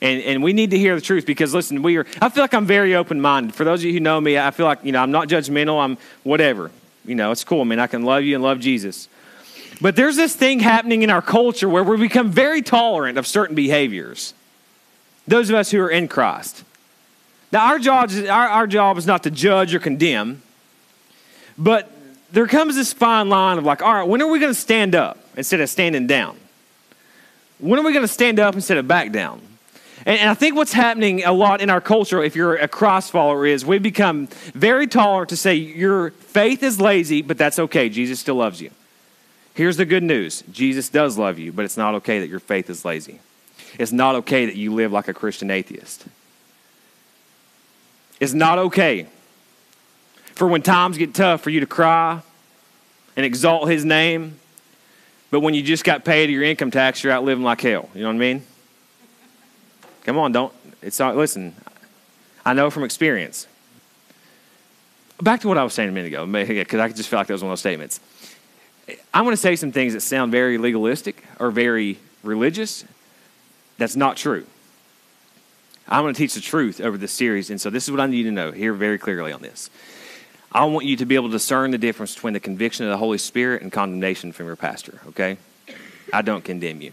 And, 0.00 0.22
and 0.22 0.40
we 0.40 0.52
need 0.52 0.70
to 0.70 0.78
hear 0.78 0.94
the 0.94 1.00
truth 1.00 1.26
because, 1.26 1.52
listen, 1.52 1.82
we 1.82 1.96
are, 1.96 2.06
I 2.20 2.28
feel 2.28 2.44
like 2.44 2.54
I'm 2.54 2.66
very 2.66 2.94
open 2.94 3.20
minded. 3.20 3.52
For 3.56 3.64
those 3.64 3.80
of 3.80 3.86
you 3.86 3.94
who 3.94 3.98
know 3.98 4.20
me, 4.20 4.38
I 4.38 4.52
feel 4.52 4.64
like, 4.64 4.84
you 4.84 4.92
know, 4.92 5.02
I'm 5.02 5.10
not 5.10 5.26
judgmental. 5.26 5.82
I'm 5.82 5.98
whatever. 6.22 6.70
You 7.04 7.16
know, 7.16 7.32
it's 7.32 7.42
cool. 7.42 7.62
I 7.62 7.64
mean, 7.64 7.80
I 7.80 7.88
can 7.88 8.04
love 8.04 8.22
you 8.22 8.36
and 8.36 8.44
love 8.44 8.60
Jesus. 8.60 9.08
But 9.80 9.96
there's 9.96 10.14
this 10.14 10.36
thing 10.36 10.60
happening 10.60 11.02
in 11.02 11.10
our 11.10 11.20
culture 11.20 11.68
where 11.68 11.82
we 11.82 11.96
become 11.96 12.30
very 12.30 12.62
tolerant 12.62 13.18
of 13.18 13.26
certain 13.26 13.56
behaviors. 13.56 14.34
Those 15.26 15.50
of 15.50 15.56
us 15.56 15.72
who 15.72 15.80
are 15.80 15.90
in 15.90 16.06
Christ. 16.06 16.62
Now, 17.52 17.66
our 17.66 17.78
job, 17.78 18.10
is, 18.10 18.24
our, 18.28 18.48
our 18.48 18.66
job 18.66 18.96
is 18.96 19.06
not 19.06 19.24
to 19.24 19.30
judge 19.30 19.74
or 19.74 19.78
condemn, 19.78 20.42
but 21.58 21.92
there 22.32 22.46
comes 22.46 22.74
this 22.74 22.94
fine 22.94 23.28
line 23.28 23.58
of 23.58 23.64
like, 23.64 23.82
all 23.82 23.92
right, 23.92 24.08
when 24.08 24.22
are 24.22 24.28
we 24.28 24.38
going 24.38 24.52
to 24.52 24.58
stand 24.58 24.94
up 24.94 25.18
instead 25.36 25.60
of 25.60 25.68
standing 25.68 26.06
down? 26.06 26.36
When 27.58 27.78
are 27.78 27.82
we 27.82 27.92
going 27.92 28.04
to 28.04 28.12
stand 28.12 28.40
up 28.40 28.54
instead 28.54 28.78
of 28.78 28.88
back 28.88 29.12
down? 29.12 29.42
And, 30.06 30.18
and 30.18 30.30
I 30.30 30.34
think 30.34 30.56
what's 30.56 30.72
happening 30.72 31.24
a 31.24 31.32
lot 31.32 31.60
in 31.60 31.68
our 31.68 31.80
culture, 31.80 32.22
if 32.24 32.34
you're 32.34 32.56
a 32.56 32.68
cross 32.68 33.10
follower, 33.10 33.44
is 33.44 33.66
we 33.66 33.78
become 33.78 34.28
very 34.54 34.86
tolerant 34.86 35.28
to 35.28 35.36
say 35.36 35.54
your 35.54 36.10
faith 36.10 36.62
is 36.62 36.80
lazy, 36.80 37.20
but 37.20 37.36
that's 37.36 37.58
okay. 37.58 37.90
Jesus 37.90 38.18
still 38.18 38.36
loves 38.36 38.62
you. 38.62 38.70
Here's 39.54 39.76
the 39.76 39.84
good 39.84 40.02
news 40.02 40.42
Jesus 40.50 40.88
does 40.88 41.18
love 41.18 41.38
you, 41.38 41.52
but 41.52 41.66
it's 41.66 41.76
not 41.76 41.94
okay 41.96 42.20
that 42.20 42.28
your 42.28 42.40
faith 42.40 42.70
is 42.70 42.86
lazy. 42.86 43.20
It's 43.78 43.92
not 43.92 44.14
okay 44.16 44.46
that 44.46 44.56
you 44.56 44.72
live 44.72 44.90
like 44.90 45.08
a 45.08 45.14
Christian 45.14 45.50
atheist. 45.50 46.06
It's 48.22 48.34
not 48.34 48.56
okay 48.56 49.08
for 50.36 50.46
when 50.46 50.62
times 50.62 50.96
get 50.96 51.12
tough 51.12 51.40
for 51.40 51.50
you 51.50 51.58
to 51.58 51.66
cry 51.66 52.22
and 53.16 53.26
exalt 53.26 53.68
his 53.68 53.84
name, 53.84 54.38
but 55.32 55.40
when 55.40 55.54
you 55.54 55.62
just 55.64 55.82
got 55.82 56.04
paid 56.04 56.30
your 56.30 56.44
income 56.44 56.70
tax, 56.70 57.02
you're 57.02 57.12
out 57.12 57.24
living 57.24 57.42
like 57.42 57.60
hell. 57.60 57.90
You 57.96 58.02
know 58.02 58.10
what 58.10 58.14
I 58.14 58.18
mean? 58.18 58.46
Come 60.04 60.18
on, 60.18 60.30
don't. 60.30 60.52
It's 60.82 61.00
not, 61.00 61.16
listen, 61.16 61.52
I 62.46 62.52
know 62.52 62.70
from 62.70 62.84
experience. 62.84 63.48
Back 65.20 65.40
to 65.40 65.48
what 65.48 65.58
I 65.58 65.64
was 65.64 65.74
saying 65.74 65.88
a 65.88 65.92
minute 65.92 66.06
ago, 66.06 66.24
because 66.24 66.78
I 66.78 66.88
just 66.90 67.08
feel 67.08 67.18
like 67.18 67.26
that 67.26 67.34
was 67.34 67.42
one 67.42 67.50
of 67.50 67.54
those 67.54 67.58
statements. 67.58 67.98
I'm 69.12 69.24
going 69.24 69.32
to 69.32 69.36
say 69.36 69.56
some 69.56 69.72
things 69.72 69.94
that 69.94 70.00
sound 70.00 70.30
very 70.30 70.58
legalistic 70.58 71.24
or 71.40 71.50
very 71.50 71.98
religious. 72.22 72.84
That's 73.78 73.96
not 73.96 74.16
true. 74.16 74.46
I'm 75.92 76.02
going 76.02 76.14
to 76.14 76.18
teach 76.18 76.34
the 76.34 76.40
truth 76.40 76.80
over 76.80 76.96
this 76.96 77.12
series. 77.12 77.50
And 77.50 77.60
so 77.60 77.70
this 77.70 77.84
is 77.84 77.90
what 77.90 78.00
I 78.00 78.06
need 78.06 78.24
to 78.24 78.30
know 78.30 78.50
here 78.50 78.72
very 78.72 78.98
clearly 78.98 79.32
on 79.32 79.42
this. 79.42 79.70
I 80.50 80.64
want 80.64 80.86
you 80.86 80.96
to 80.96 81.06
be 81.06 81.14
able 81.14 81.28
to 81.28 81.32
discern 81.32 81.70
the 81.70 81.78
difference 81.78 82.14
between 82.14 82.34
the 82.34 82.40
conviction 82.40 82.84
of 82.86 82.90
the 82.90 82.96
Holy 82.96 83.18
Spirit 83.18 83.62
and 83.62 83.70
condemnation 83.70 84.32
from 84.32 84.46
your 84.46 84.56
pastor, 84.56 85.00
okay? 85.08 85.36
I 86.12 86.22
don't 86.22 86.44
condemn 86.44 86.80
you. 86.80 86.92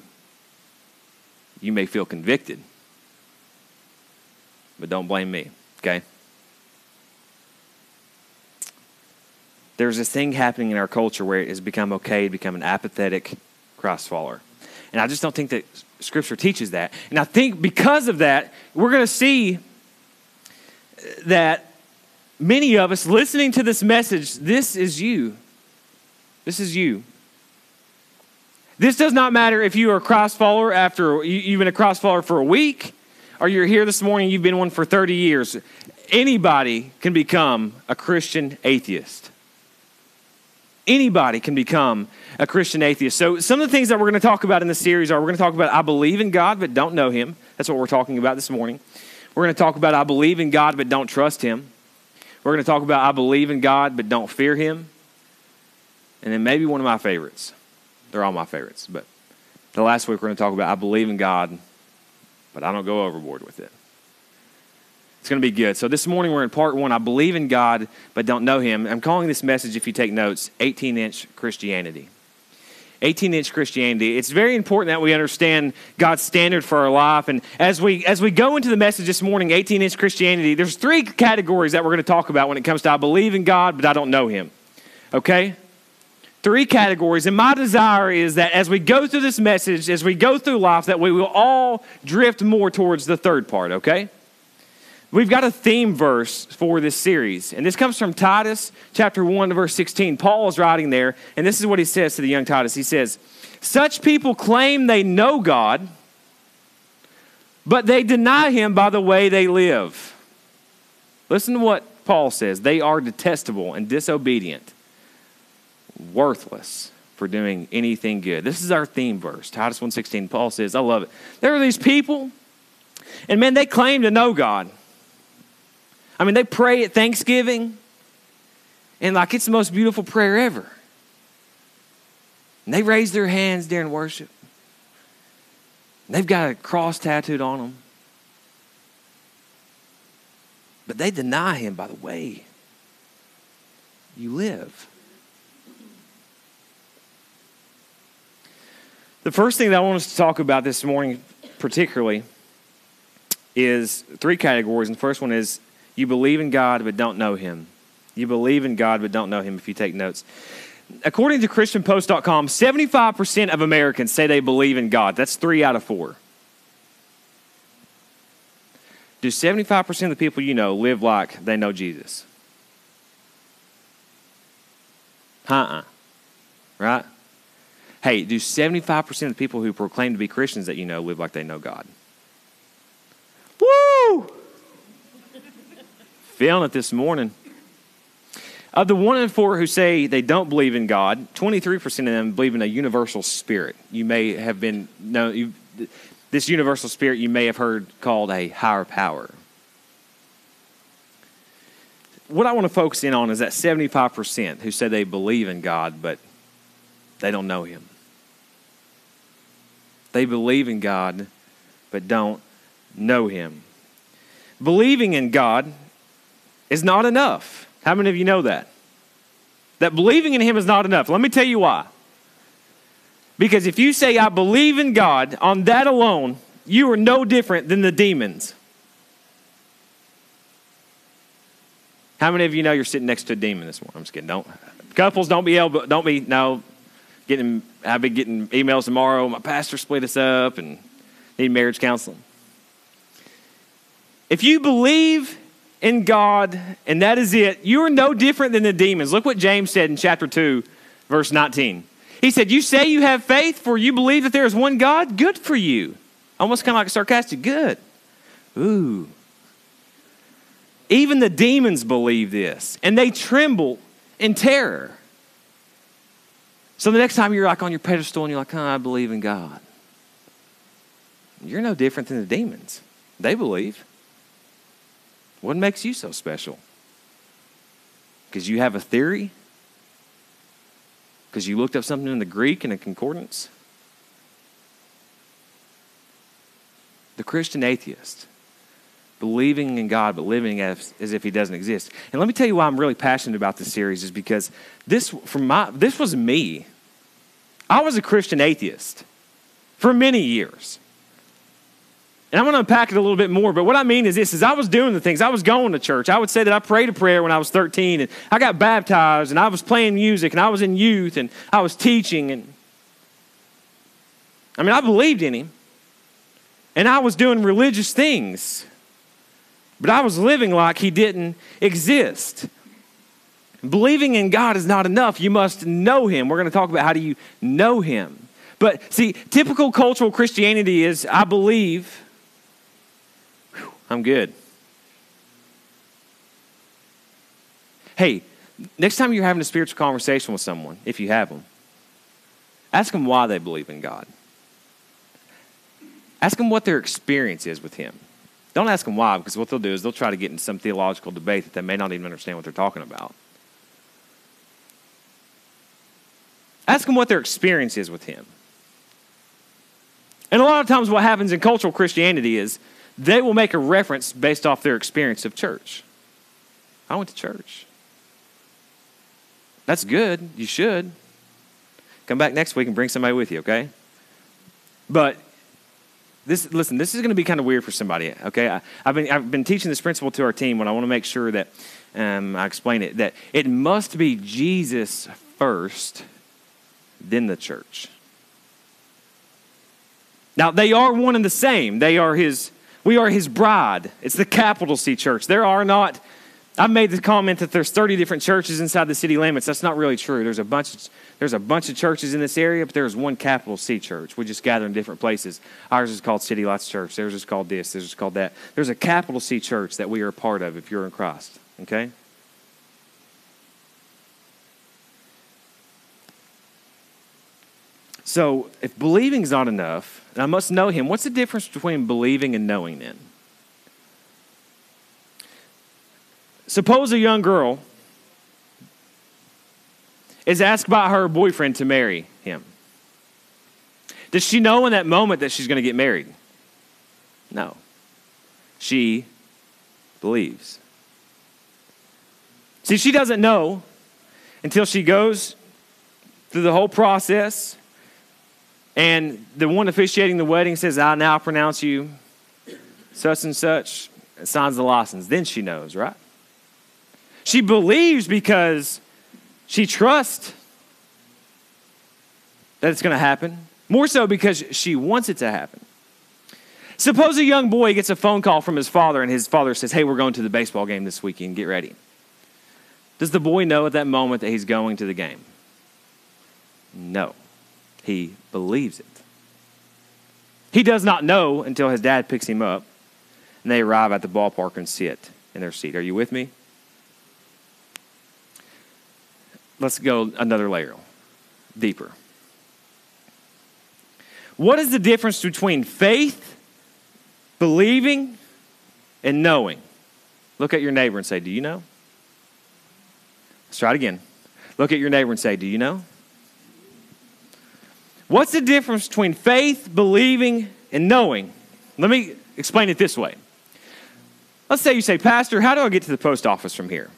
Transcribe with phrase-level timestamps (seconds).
[1.62, 2.60] You may feel convicted,
[4.80, 6.04] but don't blame me, okay?
[9.80, 12.64] there's this thing happening in our culture where it has become okay to become an
[12.64, 13.38] apathetic
[13.78, 14.42] Christ follower.
[14.92, 15.66] And I just don't think that
[16.00, 16.94] Scripture teaches that.
[17.10, 19.60] And I think because of that, we're going to see
[21.26, 21.74] that
[22.40, 25.38] many of us listening to this message, this is you.
[26.46, 27.04] This is you.
[28.78, 32.02] This does not matter if you are a Christ follower after you've been a Christ
[32.02, 32.94] follower for a week,
[33.40, 35.58] or you're here this morning, you've been one for 30 years.
[36.12, 39.32] Anybody can become a Christian atheist.
[40.90, 42.08] Anybody can become
[42.40, 43.16] a Christian atheist.
[43.16, 45.20] So, some of the things that we're going to talk about in this series are
[45.22, 47.36] we're going to talk about I believe in God but don't know Him.
[47.58, 48.80] That's what we're talking about this morning.
[49.36, 51.72] We're going to talk about I believe in God but don't trust Him.
[52.44, 54.90] We're going to talk about I believe in God but don't fear Him.
[56.24, 57.54] And then maybe one of my favorites.
[58.12, 58.88] They're all my favorites.
[58.88, 59.06] But
[59.74, 61.56] the last week we're going to talk about I believe in God
[62.52, 63.72] but I don't go overboard with it.
[65.20, 65.78] It's going to be good.
[65.78, 66.92] So this morning we're in part one.
[66.92, 68.88] I believe in God but don't know Him.
[68.88, 72.10] I'm calling this message, if you take notes, 18 inch Christianity.
[73.02, 74.18] 18 inch Christianity.
[74.18, 77.28] It's very important that we understand God's standard for our life.
[77.28, 80.76] And as we as we go into the message this morning, 18 inch Christianity, there's
[80.76, 83.44] three categories that we're going to talk about when it comes to I believe in
[83.44, 84.52] God, but I don't know him.
[85.14, 85.56] Okay?
[86.42, 87.26] Three categories.
[87.26, 90.60] And my desire is that as we go through this message, as we go through
[90.60, 94.10] life, that we will all drift more towards the third part, okay?
[95.12, 99.52] We've got a theme verse for this series, and this comes from Titus chapter 1,
[99.54, 100.18] verse 16.
[100.18, 102.76] Paul is writing there, and this is what he says to the young Titus.
[102.76, 103.18] He says,
[103.60, 105.88] Such people claim they know God,
[107.66, 110.16] but they deny him by the way they live.
[111.28, 112.62] Listen to what Paul says.
[112.62, 114.74] They are detestable and disobedient,
[116.14, 118.44] worthless for doing anything good.
[118.44, 120.30] This is our theme verse, Titus 1:16.
[120.30, 121.10] Paul says, I love it.
[121.42, 122.30] There are these people,
[123.28, 124.70] and man, they claim to know God.
[126.20, 127.78] I mean, they pray at Thanksgiving,
[129.00, 130.70] and like it's the most beautiful prayer ever.
[132.66, 134.30] And they raise their hands during worship.
[136.10, 137.76] They've got a cross tattooed on them.
[140.88, 142.44] But they deny him by the way
[144.18, 144.88] you live.
[149.24, 151.24] The first thing that I want us to talk about this morning,
[151.60, 152.24] particularly,
[153.56, 154.90] is three categories.
[154.90, 155.60] And the first one is
[156.00, 157.68] you believe in God but don't know Him.
[158.16, 160.24] You believe in God but don't know Him if you take notes.
[161.04, 165.16] According to ChristianPost.com, 75% of Americans say they believe in God.
[165.16, 166.16] That's three out of four.
[169.22, 172.26] Do 75% of the people you know live like they know Jesus?
[175.48, 175.82] Uh uh.
[176.78, 177.06] Right?
[178.02, 181.20] Hey, do 75% of the people who proclaim to be Christians that you know live
[181.20, 181.86] like they know God?
[183.60, 184.39] Woo!
[186.40, 187.32] Feeling it this morning.
[188.74, 192.32] Of the one in four who say they don't believe in God, 23% of them
[192.32, 193.76] believe in a universal spirit.
[193.92, 195.52] You may have been, no,
[196.32, 199.30] this universal spirit you may have heard called a higher power.
[202.30, 205.60] What I want to focus in on is that 75% who say they believe in
[205.60, 206.20] God, but
[207.20, 207.84] they don't know Him.
[210.14, 211.28] They believe in God,
[211.92, 212.42] but don't
[212.96, 213.62] know Him.
[214.64, 215.74] Believing in God
[216.70, 217.68] is not enough.
[217.84, 218.68] How many of you know that?
[219.80, 221.10] That believing in Him is not enough.
[221.10, 221.86] Let me tell you why.
[223.38, 227.70] Because if you say, I believe in God, on that alone, you are no different
[227.70, 228.54] than the demons.
[232.20, 233.94] How many of you know you're sitting next to a demon this morning?
[233.96, 234.28] I'm just kidding.
[234.28, 234.46] Don't
[234.94, 236.62] couples don't be able don't be no
[237.28, 239.30] getting I've been getting emails tomorrow.
[239.30, 240.78] My pastor split us up and
[241.38, 242.22] need marriage counseling.
[244.30, 245.38] If you believe
[245.82, 247.64] in God, and that is it.
[247.64, 249.14] You are no different than the demons.
[249.14, 250.64] Look what James said in chapter 2,
[251.08, 251.84] verse 19.
[252.22, 255.18] He said, You say you have faith, for you believe that there is one God?
[255.18, 255.96] Good for you.
[256.40, 257.78] Almost kind of like sarcastic, good.
[258.58, 259.08] Ooh.
[260.90, 263.80] Even the demons believe this, and they tremble
[264.18, 264.92] in terror.
[266.78, 269.12] So the next time you're like on your pedestal and you're like, oh, I believe
[269.12, 269.60] in God,
[271.44, 272.82] you're no different than the demons.
[273.20, 273.86] They believe.
[275.42, 276.60] What makes you so special?
[278.30, 279.32] Because you have a theory?
[281.30, 283.50] Because you looked up something in the Greek in a concordance?
[287.18, 288.28] The Christian atheist,
[289.20, 291.92] believing in God but living as, as if He doesn't exist.
[292.12, 294.52] And let me tell you why I'm really passionate about this series is because
[294.88, 296.66] this, from my, this was me.
[297.70, 299.04] I was a Christian atheist
[299.78, 300.80] for many years.
[302.32, 304.14] And I'm going to unpack it a little bit more, but what I mean is
[304.14, 305.20] this is I was doing the things.
[305.20, 306.10] I was going to church.
[306.10, 308.60] I would say that I prayed a prayer when I was 13 and I got
[308.60, 312.30] baptized and I was playing music and I was in youth and I was teaching
[312.30, 312.54] and
[314.60, 315.52] I mean, I believed in him.
[316.76, 318.66] And I was doing religious things.
[319.80, 322.48] But I was living like he didn't exist.
[323.68, 325.22] Believing in God is not enough.
[325.22, 326.28] You must know him.
[326.28, 328.28] We're going to talk about how do you know him.
[328.60, 332.02] But see, typical cultural Christianity is I believe
[333.90, 334.34] I'm good.
[337.98, 338.22] Hey,
[338.78, 341.44] next time you're having a spiritual conversation with someone, if you have them,
[342.72, 344.06] ask them why they believe in God.
[346.22, 347.98] Ask them what their experience is with Him.
[348.54, 350.60] Don't ask them why, because what they'll do is they'll try to get into some
[350.60, 353.14] theological debate that they may not even understand what they're talking about.
[356.68, 358.26] Ask them what their experience is with Him.
[360.32, 362.60] And a lot of times, what happens in cultural Christianity is
[363.00, 365.84] they will make a reference based off their experience of church.
[366.90, 367.66] I went to church.
[369.66, 370.30] That's good.
[370.36, 370.92] You should.
[372.08, 373.70] Come back next week and bring somebody with you, okay?
[374.90, 375.16] But
[376.26, 378.50] this, listen, this is going to be kind of weird for somebody, okay?
[378.50, 380.88] I, have been, I've been teaching this principle to our team when I want to
[380.88, 381.48] make sure that
[381.96, 386.04] um, I explain it that it must be Jesus first,
[387.00, 387.88] then the church.
[390.36, 391.80] Now, they are one and the same.
[391.80, 392.52] They are his
[392.84, 393.92] we are his bride.
[394.02, 395.28] It's the capital C church.
[395.28, 396.00] There are not,
[396.58, 399.46] I've made the comment that there's 30 different churches inside the city limits.
[399.46, 400.24] That's not really true.
[400.24, 403.16] There's a bunch of, there's a bunch of churches in this area, but there's one
[403.16, 404.16] capital C church.
[404.18, 405.42] We just gather in different places.
[405.72, 406.96] Ours is called City Lights Church.
[406.96, 407.74] Theirs is called this.
[407.74, 408.34] Theirs is called that.
[408.56, 411.38] There's a capital C church that we are a part of if you're in Christ.
[411.62, 411.92] Okay?
[418.10, 421.86] So, if believing is not enough, and I must know him, what's the difference between
[421.86, 423.00] believing and knowing then?
[426.46, 427.60] Suppose a young girl
[430.26, 432.44] is asked by her boyfriend to marry him.
[434.12, 436.14] Does she know in that moment that she's going to get married?
[437.32, 437.56] No.
[438.58, 439.06] She
[440.02, 440.60] believes.
[442.64, 443.64] See, she doesn't know
[444.44, 445.38] until she goes
[446.30, 447.56] through the whole process
[448.80, 451.90] and the one officiating the wedding says, I now pronounce you
[452.94, 453.90] such and such,
[454.24, 455.08] signs the license.
[455.08, 455.98] Then she knows, right?
[457.26, 458.80] She believes because
[459.48, 460.34] she trusts
[462.62, 465.60] that it's going to happen, more so because she wants it to happen.
[466.78, 469.74] Suppose a young boy gets a phone call from his father, and his father says,
[469.74, 471.36] Hey, we're going to the baseball game this weekend.
[471.36, 471.76] Get ready.
[472.98, 475.20] Does the boy know at that moment that he's going to the game?
[476.74, 477.14] No
[477.90, 478.86] he believes it.
[480.52, 482.64] He does not know until his dad picks him up
[483.44, 485.76] and they arrive at the ballpark and sit in their seat.
[485.76, 486.30] Are you with me?
[489.60, 490.76] Let's go another layer
[491.58, 491.92] deeper.
[494.38, 496.38] What is the difference between faith,
[497.40, 498.20] believing,
[499.04, 499.62] and knowing?
[500.38, 501.64] Look at your neighbor and say, Do you know?
[503.48, 504.00] Let's try it again.
[504.60, 505.84] Look at your neighbor and say, Do you know?
[508.10, 511.32] What's the difference between faith, believing, and knowing?
[511.78, 513.14] Let me explain it this way.
[514.50, 516.90] Let's say you say, Pastor, how do I get to the post office from here?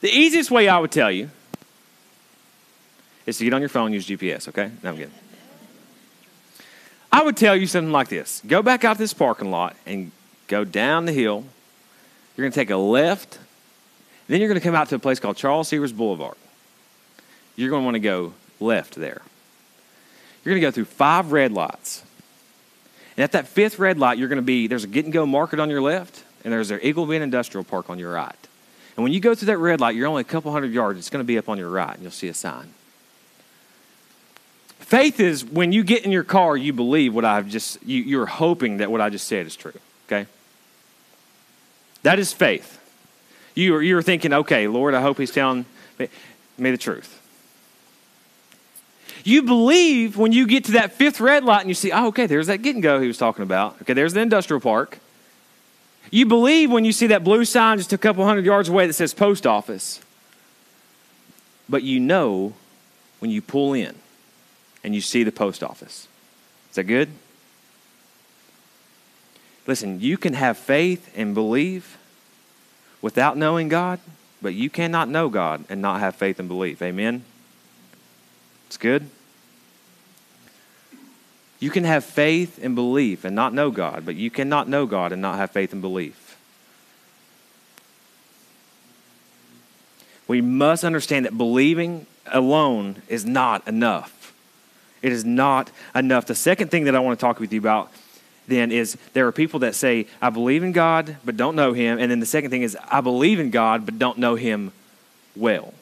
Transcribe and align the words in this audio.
The 0.00 0.10
easiest 0.10 0.50
way 0.50 0.68
I 0.68 0.78
would 0.80 0.90
tell 0.90 1.12
you 1.12 1.30
is 3.24 3.38
to 3.38 3.44
get 3.44 3.54
on 3.54 3.60
your 3.60 3.68
phone 3.68 3.86
and 3.86 3.94
use 3.94 4.06
GPS, 4.08 4.48
okay? 4.48 4.72
No, 4.82 4.90
I'm 4.90 4.96
good. 4.96 5.12
I 7.12 7.22
would 7.22 7.36
tell 7.36 7.54
you 7.54 7.68
something 7.68 7.92
like 7.92 8.08
this 8.08 8.42
go 8.46 8.62
back 8.62 8.84
out 8.84 8.94
to 8.94 8.98
this 8.98 9.14
parking 9.14 9.52
lot 9.52 9.76
and 9.86 10.10
go 10.48 10.64
down 10.64 11.06
the 11.06 11.12
hill. 11.12 11.44
You're 12.36 12.44
going 12.44 12.52
to 12.52 12.60
take 12.60 12.70
a 12.70 12.76
left. 12.76 13.38
Then 14.26 14.40
you're 14.40 14.48
going 14.48 14.60
to 14.60 14.64
come 14.64 14.74
out 14.74 14.88
to 14.88 14.96
a 14.96 14.98
place 14.98 15.20
called 15.20 15.36
Charles 15.36 15.70
Seivers 15.70 15.96
Boulevard. 15.96 16.36
You're 17.54 17.70
going 17.70 17.82
to 17.82 17.84
want 17.84 17.94
to 17.94 18.00
go 18.00 18.34
left 18.58 18.96
there. 18.96 19.22
You're 20.46 20.52
going 20.52 20.62
to 20.62 20.66
go 20.68 20.70
through 20.70 20.84
five 20.84 21.32
red 21.32 21.50
lights. 21.50 22.04
And 23.16 23.24
at 23.24 23.32
that 23.32 23.48
fifth 23.48 23.80
red 23.80 23.98
light, 23.98 24.16
you're 24.16 24.28
going 24.28 24.36
to 24.36 24.42
be 24.42 24.68
there's 24.68 24.84
a 24.84 24.86
get 24.86 25.04
and 25.04 25.12
go 25.12 25.26
market 25.26 25.58
on 25.58 25.68
your 25.68 25.82
left, 25.82 26.22
and 26.44 26.52
there's 26.52 26.70
an 26.70 26.78
Eagle 26.82 27.04
Bend 27.04 27.24
Industrial 27.24 27.64
Park 27.64 27.90
on 27.90 27.98
your 27.98 28.12
right. 28.12 28.32
And 28.96 29.02
when 29.02 29.12
you 29.12 29.18
go 29.18 29.34
through 29.34 29.46
that 29.46 29.58
red 29.58 29.80
light, 29.80 29.96
you're 29.96 30.06
only 30.06 30.20
a 30.20 30.24
couple 30.24 30.52
hundred 30.52 30.72
yards. 30.72 31.00
It's 31.00 31.10
going 31.10 31.24
to 31.24 31.26
be 31.26 31.36
up 31.36 31.48
on 31.48 31.58
your 31.58 31.68
right, 31.68 31.92
and 31.92 32.00
you'll 32.00 32.12
see 32.12 32.28
a 32.28 32.34
sign. 32.34 32.68
Faith 34.78 35.18
is 35.18 35.44
when 35.44 35.72
you 35.72 35.82
get 35.82 36.04
in 36.04 36.12
your 36.12 36.22
car, 36.22 36.56
you 36.56 36.72
believe 36.72 37.12
what 37.12 37.24
I've 37.24 37.48
just, 37.48 37.82
you, 37.82 38.00
you're 38.04 38.26
hoping 38.26 38.76
that 38.76 38.88
what 38.88 39.00
I 39.00 39.10
just 39.10 39.26
said 39.26 39.46
is 39.46 39.56
true, 39.56 39.72
okay? 40.06 40.28
That 42.04 42.20
is 42.20 42.32
faith. 42.32 42.78
You 43.56 43.74
are, 43.74 43.82
you're 43.82 44.00
thinking, 44.00 44.32
okay, 44.32 44.68
Lord, 44.68 44.94
I 44.94 45.02
hope 45.02 45.18
He's 45.18 45.32
telling 45.32 45.66
me, 45.98 46.08
me 46.56 46.70
the 46.70 46.78
truth. 46.78 47.20
You 49.26 49.42
believe 49.42 50.16
when 50.16 50.30
you 50.30 50.46
get 50.46 50.66
to 50.66 50.72
that 50.72 50.92
fifth 50.92 51.20
red 51.20 51.42
light 51.42 51.62
and 51.62 51.68
you 51.68 51.74
see, 51.74 51.90
oh, 51.90 52.06
okay, 52.06 52.26
there's 52.26 52.46
that 52.46 52.58
get 52.58 52.76
and 52.76 52.82
go 52.82 53.00
he 53.00 53.08
was 53.08 53.18
talking 53.18 53.42
about. 53.42 53.74
Okay, 53.82 53.92
there's 53.92 54.12
the 54.12 54.20
industrial 54.20 54.60
park. 54.60 55.00
You 56.12 56.26
believe 56.26 56.70
when 56.70 56.84
you 56.84 56.92
see 56.92 57.08
that 57.08 57.24
blue 57.24 57.44
sign 57.44 57.78
just 57.78 57.92
a 57.92 57.98
couple 57.98 58.24
hundred 58.24 58.44
yards 58.44 58.68
away 58.68 58.86
that 58.86 58.92
says 58.92 59.12
post 59.12 59.44
office. 59.44 60.00
But 61.68 61.82
you 61.82 61.98
know 61.98 62.52
when 63.18 63.32
you 63.32 63.42
pull 63.42 63.74
in 63.74 63.96
and 64.84 64.94
you 64.94 65.00
see 65.00 65.24
the 65.24 65.32
post 65.32 65.64
office. 65.64 66.06
Is 66.70 66.76
that 66.76 66.84
good? 66.84 67.08
Listen, 69.66 70.00
you 70.00 70.16
can 70.16 70.34
have 70.34 70.56
faith 70.56 71.12
and 71.16 71.34
believe 71.34 71.98
without 73.02 73.36
knowing 73.36 73.68
God, 73.68 73.98
but 74.40 74.54
you 74.54 74.70
cannot 74.70 75.08
know 75.08 75.28
God 75.28 75.64
and 75.68 75.82
not 75.82 75.98
have 75.98 76.14
faith 76.14 76.38
and 76.38 76.46
belief. 76.46 76.80
Amen? 76.80 77.24
It's 78.68 78.76
good? 78.76 79.10
You 81.58 81.70
can 81.70 81.84
have 81.84 82.04
faith 82.04 82.58
and 82.62 82.74
belief 82.74 83.24
and 83.24 83.34
not 83.34 83.54
know 83.54 83.70
God, 83.70 84.04
but 84.04 84.14
you 84.14 84.30
cannot 84.30 84.68
know 84.68 84.86
God 84.86 85.12
and 85.12 85.22
not 85.22 85.36
have 85.36 85.50
faith 85.50 85.72
and 85.72 85.80
belief. 85.80 86.36
We 90.28 90.40
must 90.40 90.84
understand 90.84 91.24
that 91.24 91.38
believing 91.38 92.06
alone 92.26 93.02
is 93.08 93.24
not 93.24 93.66
enough. 93.66 94.34
It 95.00 95.12
is 95.12 95.24
not 95.24 95.70
enough. 95.94 96.26
The 96.26 96.34
second 96.34 96.70
thing 96.70 96.84
that 96.84 96.96
I 96.96 97.00
want 97.00 97.18
to 97.18 97.24
talk 97.24 97.38
with 97.38 97.52
you 97.52 97.60
about 97.60 97.92
then 98.48 98.70
is 98.70 98.96
there 99.12 99.26
are 99.26 99.32
people 99.32 99.60
that 99.60 99.74
say, 99.74 100.06
I 100.20 100.30
believe 100.30 100.62
in 100.62 100.72
God, 100.72 101.16
but 101.24 101.36
don't 101.36 101.56
know 101.56 101.72
Him. 101.72 101.98
And 101.98 102.10
then 102.10 102.20
the 102.20 102.26
second 102.26 102.50
thing 102.50 102.62
is, 102.62 102.76
I 102.90 103.00
believe 103.00 103.40
in 103.40 103.50
God, 103.50 103.86
but 103.86 103.98
don't 103.98 104.18
know 104.18 104.34
Him 104.34 104.72
well. 105.34 105.72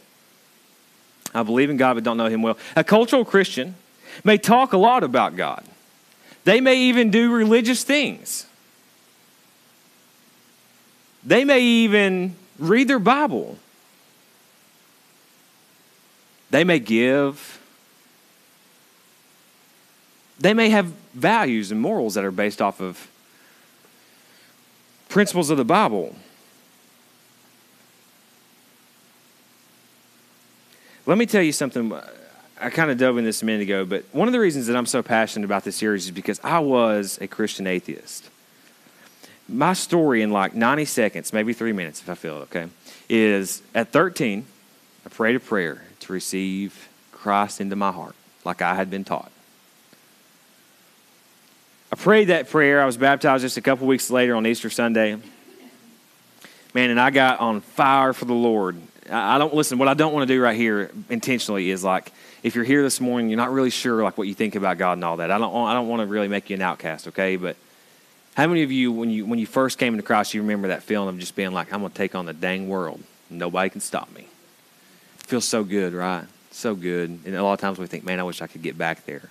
I 1.34 1.42
believe 1.42 1.68
in 1.68 1.76
God, 1.76 1.94
but 1.94 2.04
don't 2.04 2.16
know 2.16 2.28
Him 2.28 2.42
well. 2.42 2.56
A 2.76 2.84
cultural 2.84 3.24
Christian 3.24 3.74
may 4.22 4.38
talk 4.38 4.72
a 4.72 4.76
lot 4.76 5.02
about 5.02 5.36
God, 5.36 5.64
they 6.44 6.60
may 6.60 6.76
even 6.76 7.10
do 7.10 7.32
religious 7.32 7.82
things. 7.84 8.46
They 11.24 11.44
may 11.44 11.60
even 11.60 12.36
read 12.58 12.86
their 12.86 12.98
Bible. 12.98 13.58
They 16.50 16.64
may 16.64 16.78
give. 16.78 17.60
They 20.38 20.52
may 20.52 20.68
have 20.68 20.86
values 21.14 21.72
and 21.72 21.80
morals 21.80 22.14
that 22.14 22.24
are 22.24 22.30
based 22.30 22.60
off 22.60 22.80
of 22.80 23.08
principles 25.08 25.48
of 25.48 25.56
the 25.56 25.64
Bible. 25.64 26.14
Let 31.06 31.18
me 31.18 31.26
tell 31.26 31.42
you 31.42 31.52
something. 31.52 31.92
I 32.64 32.70
kind 32.70 32.90
of 32.90 32.96
dove 32.96 33.18
in 33.18 33.24
this 33.26 33.42
a 33.42 33.44
minute 33.44 33.60
ago, 33.60 33.84
but 33.84 34.04
one 34.12 34.26
of 34.26 34.32
the 34.32 34.40
reasons 34.40 34.68
that 34.68 34.76
I'm 34.76 34.86
so 34.86 35.02
passionate 35.02 35.44
about 35.44 35.64
this 35.64 35.76
series 35.76 36.06
is 36.06 36.10
because 36.10 36.40
I 36.42 36.60
was 36.60 37.18
a 37.20 37.28
Christian 37.28 37.66
atheist. 37.66 38.30
My 39.46 39.74
story 39.74 40.22
in 40.22 40.30
like 40.30 40.54
90 40.54 40.86
seconds, 40.86 41.34
maybe 41.34 41.52
three 41.52 41.74
minutes 41.74 42.00
if 42.00 42.08
I 42.08 42.14
feel 42.14 42.38
it, 42.38 42.44
okay, 42.44 42.68
is 43.06 43.60
at 43.74 43.92
13, 43.92 44.46
I 45.04 45.08
prayed 45.10 45.36
a 45.36 45.40
prayer 45.40 45.82
to 46.00 46.12
receive 46.14 46.88
Christ 47.12 47.60
into 47.60 47.76
my 47.76 47.92
heart, 47.92 48.14
like 48.46 48.62
I 48.62 48.74
had 48.74 48.88
been 48.88 49.04
taught. 49.04 49.30
I 51.92 51.96
prayed 51.96 52.28
that 52.28 52.48
prayer. 52.48 52.80
I 52.80 52.86
was 52.86 52.96
baptized 52.96 53.42
just 53.42 53.58
a 53.58 53.60
couple 53.60 53.86
weeks 53.86 54.08
later 54.10 54.34
on 54.36 54.46
Easter 54.46 54.70
Sunday. 54.70 55.18
Man, 56.72 56.88
and 56.88 56.98
I 56.98 57.10
got 57.10 57.40
on 57.40 57.60
fire 57.60 58.14
for 58.14 58.24
the 58.24 58.32
Lord. 58.32 58.78
I 59.10 59.36
don't 59.36 59.52
listen. 59.52 59.76
What 59.76 59.88
I 59.88 59.94
don't 59.94 60.14
want 60.14 60.26
to 60.26 60.34
do 60.34 60.40
right 60.40 60.56
here 60.56 60.90
intentionally 61.10 61.68
is 61.68 61.84
like, 61.84 62.10
if 62.44 62.54
you're 62.54 62.64
here 62.64 62.82
this 62.82 63.00
morning, 63.00 63.30
you're 63.30 63.38
not 63.38 63.50
really 63.50 63.70
sure 63.70 64.02
like 64.02 64.18
what 64.18 64.28
you 64.28 64.34
think 64.34 64.54
about 64.54 64.76
God 64.76 64.92
and 64.92 65.04
all 65.04 65.16
that. 65.16 65.30
I 65.30 65.38
don't. 65.38 65.66
I 65.66 65.72
don't 65.72 65.88
want 65.88 66.02
to 66.02 66.06
really 66.06 66.28
make 66.28 66.50
you 66.50 66.56
an 66.56 66.62
outcast, 66.62 67.08
okay? 67.08 67.36
But 67.36 67.56
how 68.36 68.46
many 68.46 68.62
of 68.62 68.70
you, 68.70 68.92
when 68.92 69.10
you 69.10 69.24
when 69.24 69.38
you 69.38 69.46
first 69.46 69.78
came 69.78 69.94
into 69.94 70.02
Christ, 70.02 70.34
you 70.34 70.42
remember 70.42 70.68
that 70.68 70.82
feeling 70.82 71.08
of 71.08 71.18
just 71.18 71.34
being 71.34 71.52
like, 71.52 71.72
I'm 71.72 71.80
to 71.82 71.88
take 71.88 72.14
on 72.14 72.26
the 72.26 72.34
dang 72.34 72.68
world. 72.68 73.02
Nobody 73.30 73.70
can 73.70 73.80
stop 73.80 74.12
me. 74.14 74.28
It 75.20 75.26
feels 75.26 75.46
so 75.46 75.64
good, 75.64 75.94
right? 75.94 76.26
So 76.50 76.74
good. 76.74 77.18
And 77.24 77.34
a 77.34 77.42
lot 77.42 77.54
of 77.54 77.60
times 77.60 77.78
we 77.78 77.86
think, 77.86 78.04
man, 78.04 78.20
I 78.20 78.24
wish 78.24 78.42
I 78.42 78.46
could 78.46 78.62
get 78.62 78.76
back 78.76 79.06
there. 79.06 79.30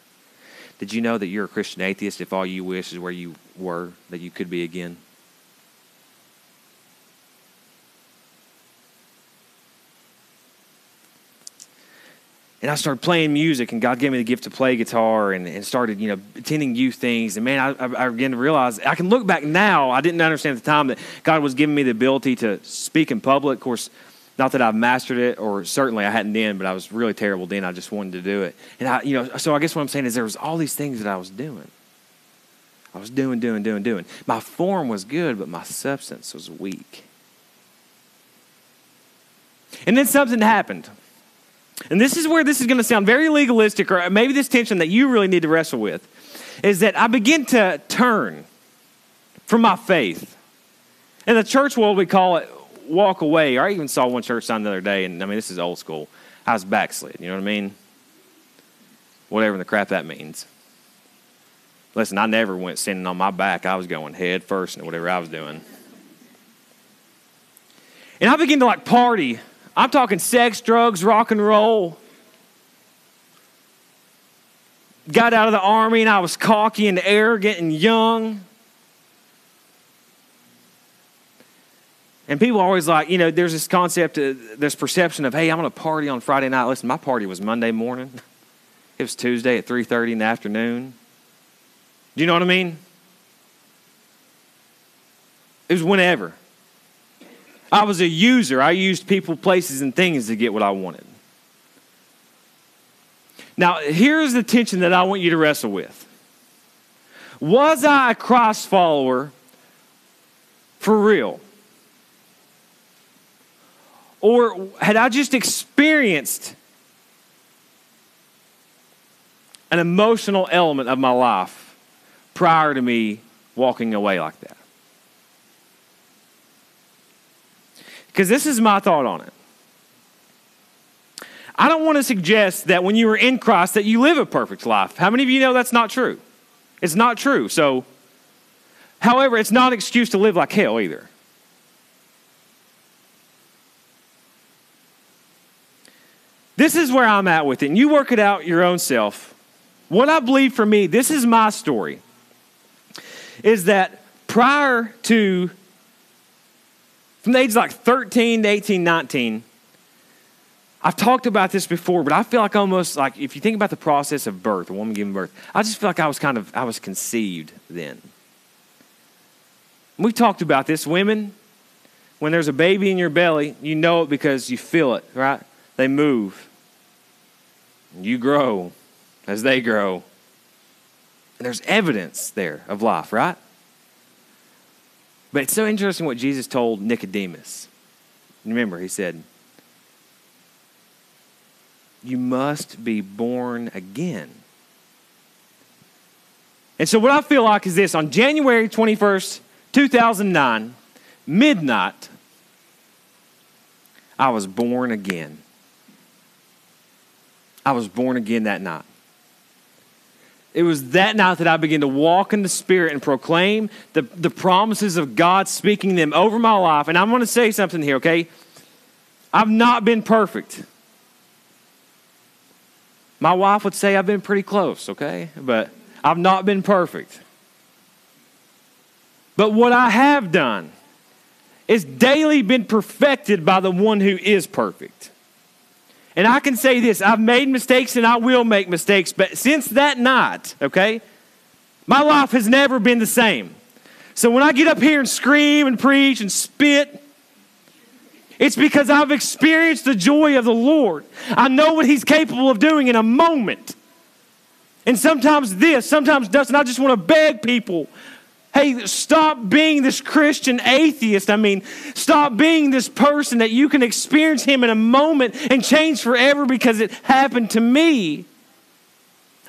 Did 0.79 0.91
you 0.91 0.99
know 1.01 1.19
that 1.19 1.27
you're 1.27 1.45
a 1.45 1.47
Christian 1.47 1.83
atheist 1.83 2.19
if 2.19 2.33
all 2.33 2.45
you 2.45 2.63
wish 2.63 2.91
is 2.91 2.99
where 2.99 3.11
you 3.11 3.35
were, 3.55 3.91
that 4.09 4.21
you 4.21 4.31
could 4.31 4.49
be 4.49 4.63
again? 4.63 4.97
And 12.63 12.71
I 12.71 12.75
started 12.75 13.01
playing 13.01 13.33
music, 13.33 13.73
and 13.73 13.81
God 13.81 13.99
gave 13.99 14.13
me 14.13 14.19
the 14.19 14.23
gift 14.23 14.45
to 14.45 14.49
play 14.49 14.77
guitar, 14.77 15.33
and, 15.33 15.45
and 15.45 15.65
started, 15.65 15.99
you 15.99 16.07
know, 16.07 16.21
attending 16.33 16.75
youth 16.75 16.95
things. 16.95 17.35
And 17.35 17.43
man, 17.43 17.75
I, 17.77 18.05
I, 18.05 18.07
began 18.07 18.31
to 18.31 18.37
realize 18.37 18.79
I 18.79 18.95
can 18.95 19.09
look 19.09 19.27
back 19.27 19.43
now. 19.43 19.91
I 19.91 19.99
didn't 19.99 20.21
understand 20.21 20.55
at 20.57 20.63
the 20.63 20.71
time 20.71 20.87
that 20.87 20.97
God 21.23 21.43
was 21.43 21.55
giving 21.55 21.75
me 21.75 21.83
the 21.83 21.91
ability 21.91 22.37
to 22.37 22.63
speak 22.63 23.11
in 23.11 23.19
public. 23.19 23.57
Of 23.57 23.63
course, 23.63 23.89
not 24.39 24.53
that 24.53 24.61
I've 24.61 24.75
mastered 24.75 25.17
it, 25.17 25.39
or 25.39 25.65
certainly 25.65 26.05
I 26.05 26.09
hadn't 26.09 26.31
then, 26.31 26.57
but 26.57 26.65
I 26.65 26.71
was 26.71 26.89
really 26.89 27.13
terrible 27.13 27.47
then. 27.47 27.65
I 27.65 27.73
just 27.73 27.91
wanted 27.91 28.13
to 28.13 28.21
do 28.21 28.43
it, 28.43 28.55
and 28.79 28.87
I, 28.87 29.01
you 29.01 29.21
know, 29.21 29.35
so 29.35 29.53
I 29.53 29.59
guess 29.59 29.75
what 29.75 29.81
I'm 29.81 29.89
saying 29.89 30.05
is 30.05 30.15
there 30.15 30.23
was 30.23 30.37
all 30.37 30.55
these 30.55 30.73
things 30.73 31.03
that 31.03 31.07
I 31.09 31.17
was 31.17 31.29
doing. 31.29 31.67
I 32.95 32.99
was 32.99 33.09
doing, 33.09 33.41
doing, 33.41 33.61
doing, 33.61 33.83
doing. 33.83 34.05
My 34.25 34.39
form 34.39 34.87
was 34.87 35.03
good, 35.03 35.37
but 35.37 35.49
my 35.49 35.63
substance 35.63 36.33
was 36.33 36.49
weak. 36.49 37.03
And 39.85 39.97
then 39.97 40.05
something 40.05 40.39
happened. 40.39 40.89
And 41.89 41.99
this 41.99 42.17
is 42.17 42.27
where 42.27 42.43
this 42.43 42.61
is 42.61 42.67
going 42.67 42.77
to 42.77 42.83
sound 42.83 43.05
very 43.05 43.29
legalistic, 43.29 43.91
or 43.91 44.09
maybe 44.09 44.33
this 44.33 44.47
tension 44.47 44.77
that 44.77 44.87
you 44.87 45.09
really 45.09 45.27
need 45.27 45.41
to 45.41 45.47
wrestle 45.47 45.79
with 45.79 46.07
is 46.63 46.79
that 46.79 46.97
I 46.97 47.07
begin 47.07 47.45
to 47.47 47.81
turn 47.87 48.45
from 49.45 49.61
my 49.61 49.75
faith. 49.75 50.37
In 51.27 51.35
the 51.35 51.43
church 51.43 51.75
world, 51.77 51.97
we 51.97 52.05
call 52.05 52.37
it 52.37 52.49
walk 52.87 53.21
away. 53.21 53.57
I 53.57 53.71
even 53.71 53.87
saw 53.87 54.07
one 54.07 54.23
church 54.23 54.43
sign 54.45 54.63
the 54.63 54.69
other 54.69 54.81
day, 54.81 55.05
and 55.05 55.21
I 55.21 55.25
mean, 55.25 55.35
this 55.35 55.51
is 55.51 55.59
old 55.59 55.79
school. 55.79 56.07
I 56.45 56.53
was 56.53 56.65
backslid. 56.65 57.17
You 57.19 57.27
know 57.27 57.35
what 57.35 57.41
I 57.41 57.45
mean? 57.45 57.75
Whatever 59.29 59.57
the 59.57 59.65
crap 59.65 59.89
that 59.89 60.05
means. 60.05 60.45
Listen, 61.95 62.17
I 62.17 62.25
never 62.25 62.55
went 62.57 62.79
sitting 62.79 63.05
on 63.05 63.17
my 63.17 63.31
back. 63.31 63.65
I 63.65 63.75
was 63.75 63.87
going 63.87 64.13
head 64.13 64.43
first 64.43 64.75
into 64.75 64.85
whatever 64.85 65.09
I 65.09 65.19
was 65.19 65.29
doing. 65.29 65.61
And 68.19 68.29
I 68.29 68.35
began 68.35 68.59
to 68.59 68.65
like 68.65 68.85
party 68.85 69.39
I'm 69.75 69.89
talking 69.89 70.19
sex, 70.19 70.61
drugs, 70.61 71.03
rock 71.03 71.31
and 71.31 71.43
roll. 71.43 71.97
Got 75.11 75.33
out 75.33 75.47
of 75.47 75.51
the 75.51 75.59
army 75.59 76.01
and 76.01 76.09
I 76.09 76.19
was 76.19 76.37
cocky 76.37 76.87
and 76.87 76.99
arrogant 77.03 77.59
and 77.59 77.73
young. 77.73 78.41
And 82.27 82.39
people 82.39 82.61
always 82.61 82.87
like, 82.87 83.09
you 83.09 83.17
know, 83.17 83.31
there's 83.31 83.51
this 83.51 83.67
concept, 83.67 84.17
uh, 84.17 84.33
this 84.57 84.75
perception 84.75 85.25
of, 85.25 85.33
hey, 85.33 85.51
I'm 85.51 85.59
going 85.59 85.69
to 85.69 85.75
party 85.75 86.07
on 86.07 86.21
Friday 86.21 86.47
night. 86.47 86.65
Listen, 86.65 86.87
my 86.87 86.97
party 86.97 87.25
was 87.25 87.41
Monday 87.41 87.71
morning. 87.71 88.11
It 88.95 89.01
was 89.01 89.15
Tuesday 89.15 89.57
at 89.57 89.65
3.30 89.65 90.11
in 90.11 90.17
the 90.19 90.25
afternoon. 90.25 90.93
Do 92.15 92.21
you 92.21 92.27
know 92.27 92.33
what 92.33 92.43
I 92.43 92.45
mean? 92.45 92.77
It 95.67 95.73
was 95.73 95.83
whenever. 95.83 96.33
I 97.73 97.85
was 97.85 98.01
a 98.01 98.07
user. 98.07 98.61
I 98.61 98.69
used 98.69 99.07
people, 99.07 99.35
places, 99.35 99.81
and 99.81 99.95
things 99.95 100.27
to 100.27 100.35
get 100.35 100.53
what 100.53 100.61
I 100.61 100.69
wanted. 100.69 101.05
Now, 103.57 103.79
here's 103.79 104.33
the 104.33 104.43
tension 104.43 104.81
that 104.81 104.93
I 104.93 105.01
want 105.01 105.21
you 105.21 105.31
to 105.31 105.37
wrestle 105.37 105.71
with. 105.71 106.07
Was 107.39 107.83
I 107.83 108.11
a 108.11 108.15
Christ 108.15 108.67
follower 108.67 109.31
for 110.77 111.03
real? 111.03 111.39
Or 114.21 114.69
had 114.79 114.95
I 114.95 115.09
just 115.09 115.33
experienced 115.33 116.55
an 119.71 119.79
emotional 119.79 120.47
element 120.51 120.89
of 120.89 120.99
my 120.99 121.11
life 121.11 121.75
prior 122.35 122.75
to 122.75 122.81
me 122.83 123.19
walking 123.55 123.95
away 123.95 124.19
like 124.19 124.39
that? 124.41 124.52
Because 128.13 128.29
this 128.29 128.45
is 128.45 128.61
my 128.61 128.79
thought 128.79 129.07
on 129.07 129.21
it. 129.21 129.33
I 131.55 131.67
don't 131.67 131.83
want 131.83 131.97
to 131.97 132.03
suggest 132.03 132.67
that 132.67 132.83
when 132.83 132.95
you 132.95 133.09
are 133.09 133.17
in 133.17 133.39
Christ 133.39 133.73
that 133.73 133.85
you 133.85 133.99
live 133.99 134.17
a 134.17 134.25
perfect 134.25 134.65
life. 134.65 134.97
How 134.97 135.09
many 135.09 135.23
of 135.23 135.29
you 135.29 135.39
know 135.39 135.51
that's 135.51 135.73
not 135.73 135.89
true? 135.89 136.19
It's 136.79 136.95
not 136.95 137.17
true. 137.17 137.49
So, 137.49 137.85
however, 138.99 139.37
it's 139.37 139.51
not 139.51 139.73
an 139.73 139.73
excuse 139.73 140.09
to 140.11 140.17
live 140.19 140.35
like 140.35 140.51
hell 140.51 140.79
either. 140.79 141.09
This 146.55 146.75
is 146.75 146.91
where 146.91 147.05
I'm 147.05 147.27
at 147.27 147.47
with 147.47 147.63
it. 147.63 147.67
And 147.67 147.77
you 147.77 147.89
work 147.89 148.11
it 148.11 148.19
out 148.19 148.45
your 148.45 148.63
own 148.63 148.77
self. 148.77 149.33
What 149.89 150.09
I 150.09 150.19
believe 150.19 150.53
for 150.53 150.65
me, 150.65 150.85
this 150.87 151.09
is 151.09 151.25
my 151.25 151.49
story, 151.49 151.99
is 153.43 153.65
that 153.65 154.01
prior 154.27 154.93
to 155.03 155.49
from 157.23 157.31
the 157.31 157.39
age 157.39 157.55
like 157.55 157.71
13 157.71 158.43
to 158.43 158.49
18, 158.49 158.83
19, 158.83 159.43
I've 160.81 160.97
talked 160.97 161.25
about 161.25 161.51
this 161.51 161.65
before, 161.65 162.03
but 162.03 162.11
I 162.11 162.21
feel 162.23 162.41
like 162.41 162.57
almost 162.57 162.97
like 162.97 163.17
if 163.17 163.33
you 163.35 163.41
think 163.41 163.55
about 163.55 163.69
the 163.69 163.77
process 163.77 164.27
of 164.27 164.43
birth, 164.43 164.69
a 164.69 164.73
woman 164.73 164.93
giving 164.93 165.13
birth, 165.13 165.33
I 165.55 165.63
just 165.63 165.79
feel 165.79 165.87
like 165.87 166.01
I 166.01 166.07
was 166.07 166.19
kind 166.19 166.37
of 166.37 166.53
I 166.53 166.65
was 166.65 166.79
conceived 166.79 167.53
then. 167.69 168.01
We've 169.97 170.13
talked 170.13 170.41
about 170.41 170.67
this. 170.67 170.85
Women, 170.85 171.33
when 172.19 172.33
there's 172.33 172.49
a 172.49 172.53
baby 172.53 172.91
in 172.91 172.97
your 172.97 173.09
belly, 173.09 173.55
you 173.61 173.73
know 173.73 174.01
it 174.01 174.09
because 174.09 174.49
you 174.49 174.57
feel 174.57 174.95
it, 174.95 175.05
right? 175.13 175.41
They 175.77 175.87
move. 175.87 176.49
You 177.97 178.17
grow 178.17 178.73
as 179.25 179.43
they 179.43 179.61
grow. 179.61 180.03
And 181.39 181.45
there's 181.45 181.61
evidence 181.61 182.29
there 182.29 182.65
of 182.67 182.81
life, 182.81 183.13
right? 183.13 183.37
But 185.33 185.41
it's 185.41 185.53
so 185.53 185.65
interesting 185.65 186.05
what 186.05 186.17
Jesus 186.17 186.45
told 186.45 186.79
Nicodemus. 186.79 187.67
Remember, 188.45 188.77
he 188.77 188.87
said, 188.87 189.23
You 192.03 192.19
must 192.19 192.83
be 192.83 193.01
born 193.01 193.71
again. 193.73 194.29
And 196.77 196.87
so, 196.87 196.99
what 196.99 197.11
I 197.11 197.21
feel 197.21 197.43
like 197.43 197.65
is 197.65 197.75
this 197.75 197.95
on 197.95 198.11
January 198.11 198.69
21st, 198.69 199.39
2009, 199.71 200.75
midnight, 201.25 202.09
I 204.19 204.29
was 204.29 204.45
born 204.45 204.91
again. 204.91 205.39
I 207.65 207.71
was 207.71 207.87
born 207.87 208.17
again 208.17 208.43
that 208.43 208.61
night. 208.61 208.83
It 210.53 210.63
was 210.63 210.91
that 210.91 211.15
night 211.15 211.39
that 211.39 211.47
I 211.47 211.57
began 211.57 211.81
to 211.81 211.87
walk 211.87 212.31
in 212.31 212.43
the 212.43 212.49
Spirit 212.49 212.93
and 212.93 213.01
proclaim 213.01 213.69
the, 213.93 214.03
the 214.03 214.29
promises 214.29 214.97
of 214.97 215.15
God, 215.15 215.47
speaking 215.47 215.95
them 215.95 216.13
over 216.13 216.37
my 216.37 216.55
life. 216.55 216.87
And 216.87 216.97
I'm 216.97 217.09
going 217.09 217.21
to 217.21 217.27
say 217.27 217.49
something 217.51 217.81
here, 217.81 217.95
okay? 217.95 218.27
I've 219.33 219.49
not 219.49 219.83
been 219.83 220.03
perfect. 220.03 220.63
My 223.19 223.33
wife 223.33 223.63
would 223.63 223.73
say 223.73 223.95
I've 223.95 224.05
been 224.05 224.21
pretty 224.21 224.43
close, 224.43 224.89
okay? 224.89 225.29
But 225.35 225.71
I've 226.03 226.19
not 226.19 226.45
been 226.45 226.61
perfect. 226.61 227.19
But 229.35 229.53
what 229.53 229.71
I 229.71 229.89
have 229.89 230.31
done 230.31 230.71
is 231.67 231.83
daily 231.83 232.43
been 232.43 232.65
perfected 232.65 233.43
by 233.43 233.59
the 233.59 233.71
one 233.71 234.01
who 234.01 234.17
is 234.17 234.45
perfect. 234.45 235.09
And 236.15 236.27
I 236.27 236.39
can 236.39 236.55
say 236.55 236.79
this 236.79 237.01
I've 237.01 237.19
made 237.19 237.49
mistakes 237.49 237.95
and 237.95 238.05
I 238.05 238.17
will 238.17 238.43
make 238.43 238.69
mistakes, 238.69 239.13
but 239.13 239.37
since 239.37 239.67
that 239.67 239.97
night, 239.97 240.55
okay, 240.61 241.01
my 241.87 242.01
life 242.01 242.31
has 242.31 242.47
never 242.47 242.79
been 242.79 242.99
the 242.99 243.05
same. 243.05 243.55
So 244.15 244.29
when 244.29 244.43
I 244.43 244.51
get 244.51 244.67
up 244.67 244.79
here 244.79 244.99
and 244.99 245.09
scream 245.09 245.65
and 245.65 245.79
preach 245.79 246.21
and 246.21 246.31
spit, 246.31 247.01
it's 248.39 248.55
because 248.55 248.89
I've 248.89 249.11
experienced 249.11 249.85
the 249.85 249.95
joy 249.95 250.37
of 250.37 250.45
the 250.45 250.53
Lord. 250.53 251.05
I 251.29 251.47
know 251.47 251.73
what 251.73 251.85
He's 251.85 252.03
capable 252.03 252.49
of 252.49 252.59
doing 252.59 252.87
in 252.87 252.95
a 252.95 253.03
moment. 253.03 253.75
And 254.85 254.99
sometimes 254.99 255.55
this, 255.55 255.89
sometimes 255.89 256.27
Dustin, 256.27 256.55
I 256.55 256.63
just 256.63 256.79
want 256.79 256.91
to 256.91 256.97
beg 256.97 257.41
people 257.41 257.87
Hey, 258.53 258.85
stop 258.85 259.49
being 259.49 259.81
this 259.81 259.99
Christian 259.99 260.61
atheist. 260.61 261.29
I 261.31 261.37
mean, 261.37 261.63
stop 261.95 262.37
being 262.37 262.69
this 262.69 262.87
person 262.87 263.39
that 263.39 263.49
you 263.49 263.67
can 263.67 263.81
experience 263.81 264.43
him 264.43 264.63
in 264.63 264.69
a 264.69 264.75
moment 264.75 265.35
and 265.51 265.63
change 265.63 266.01
forever 266.01 266.45
because 266.45 266.79
it 266.79 266.91
happened 267.03 267.51
to 267.51 267.59
me. 267.59 268.25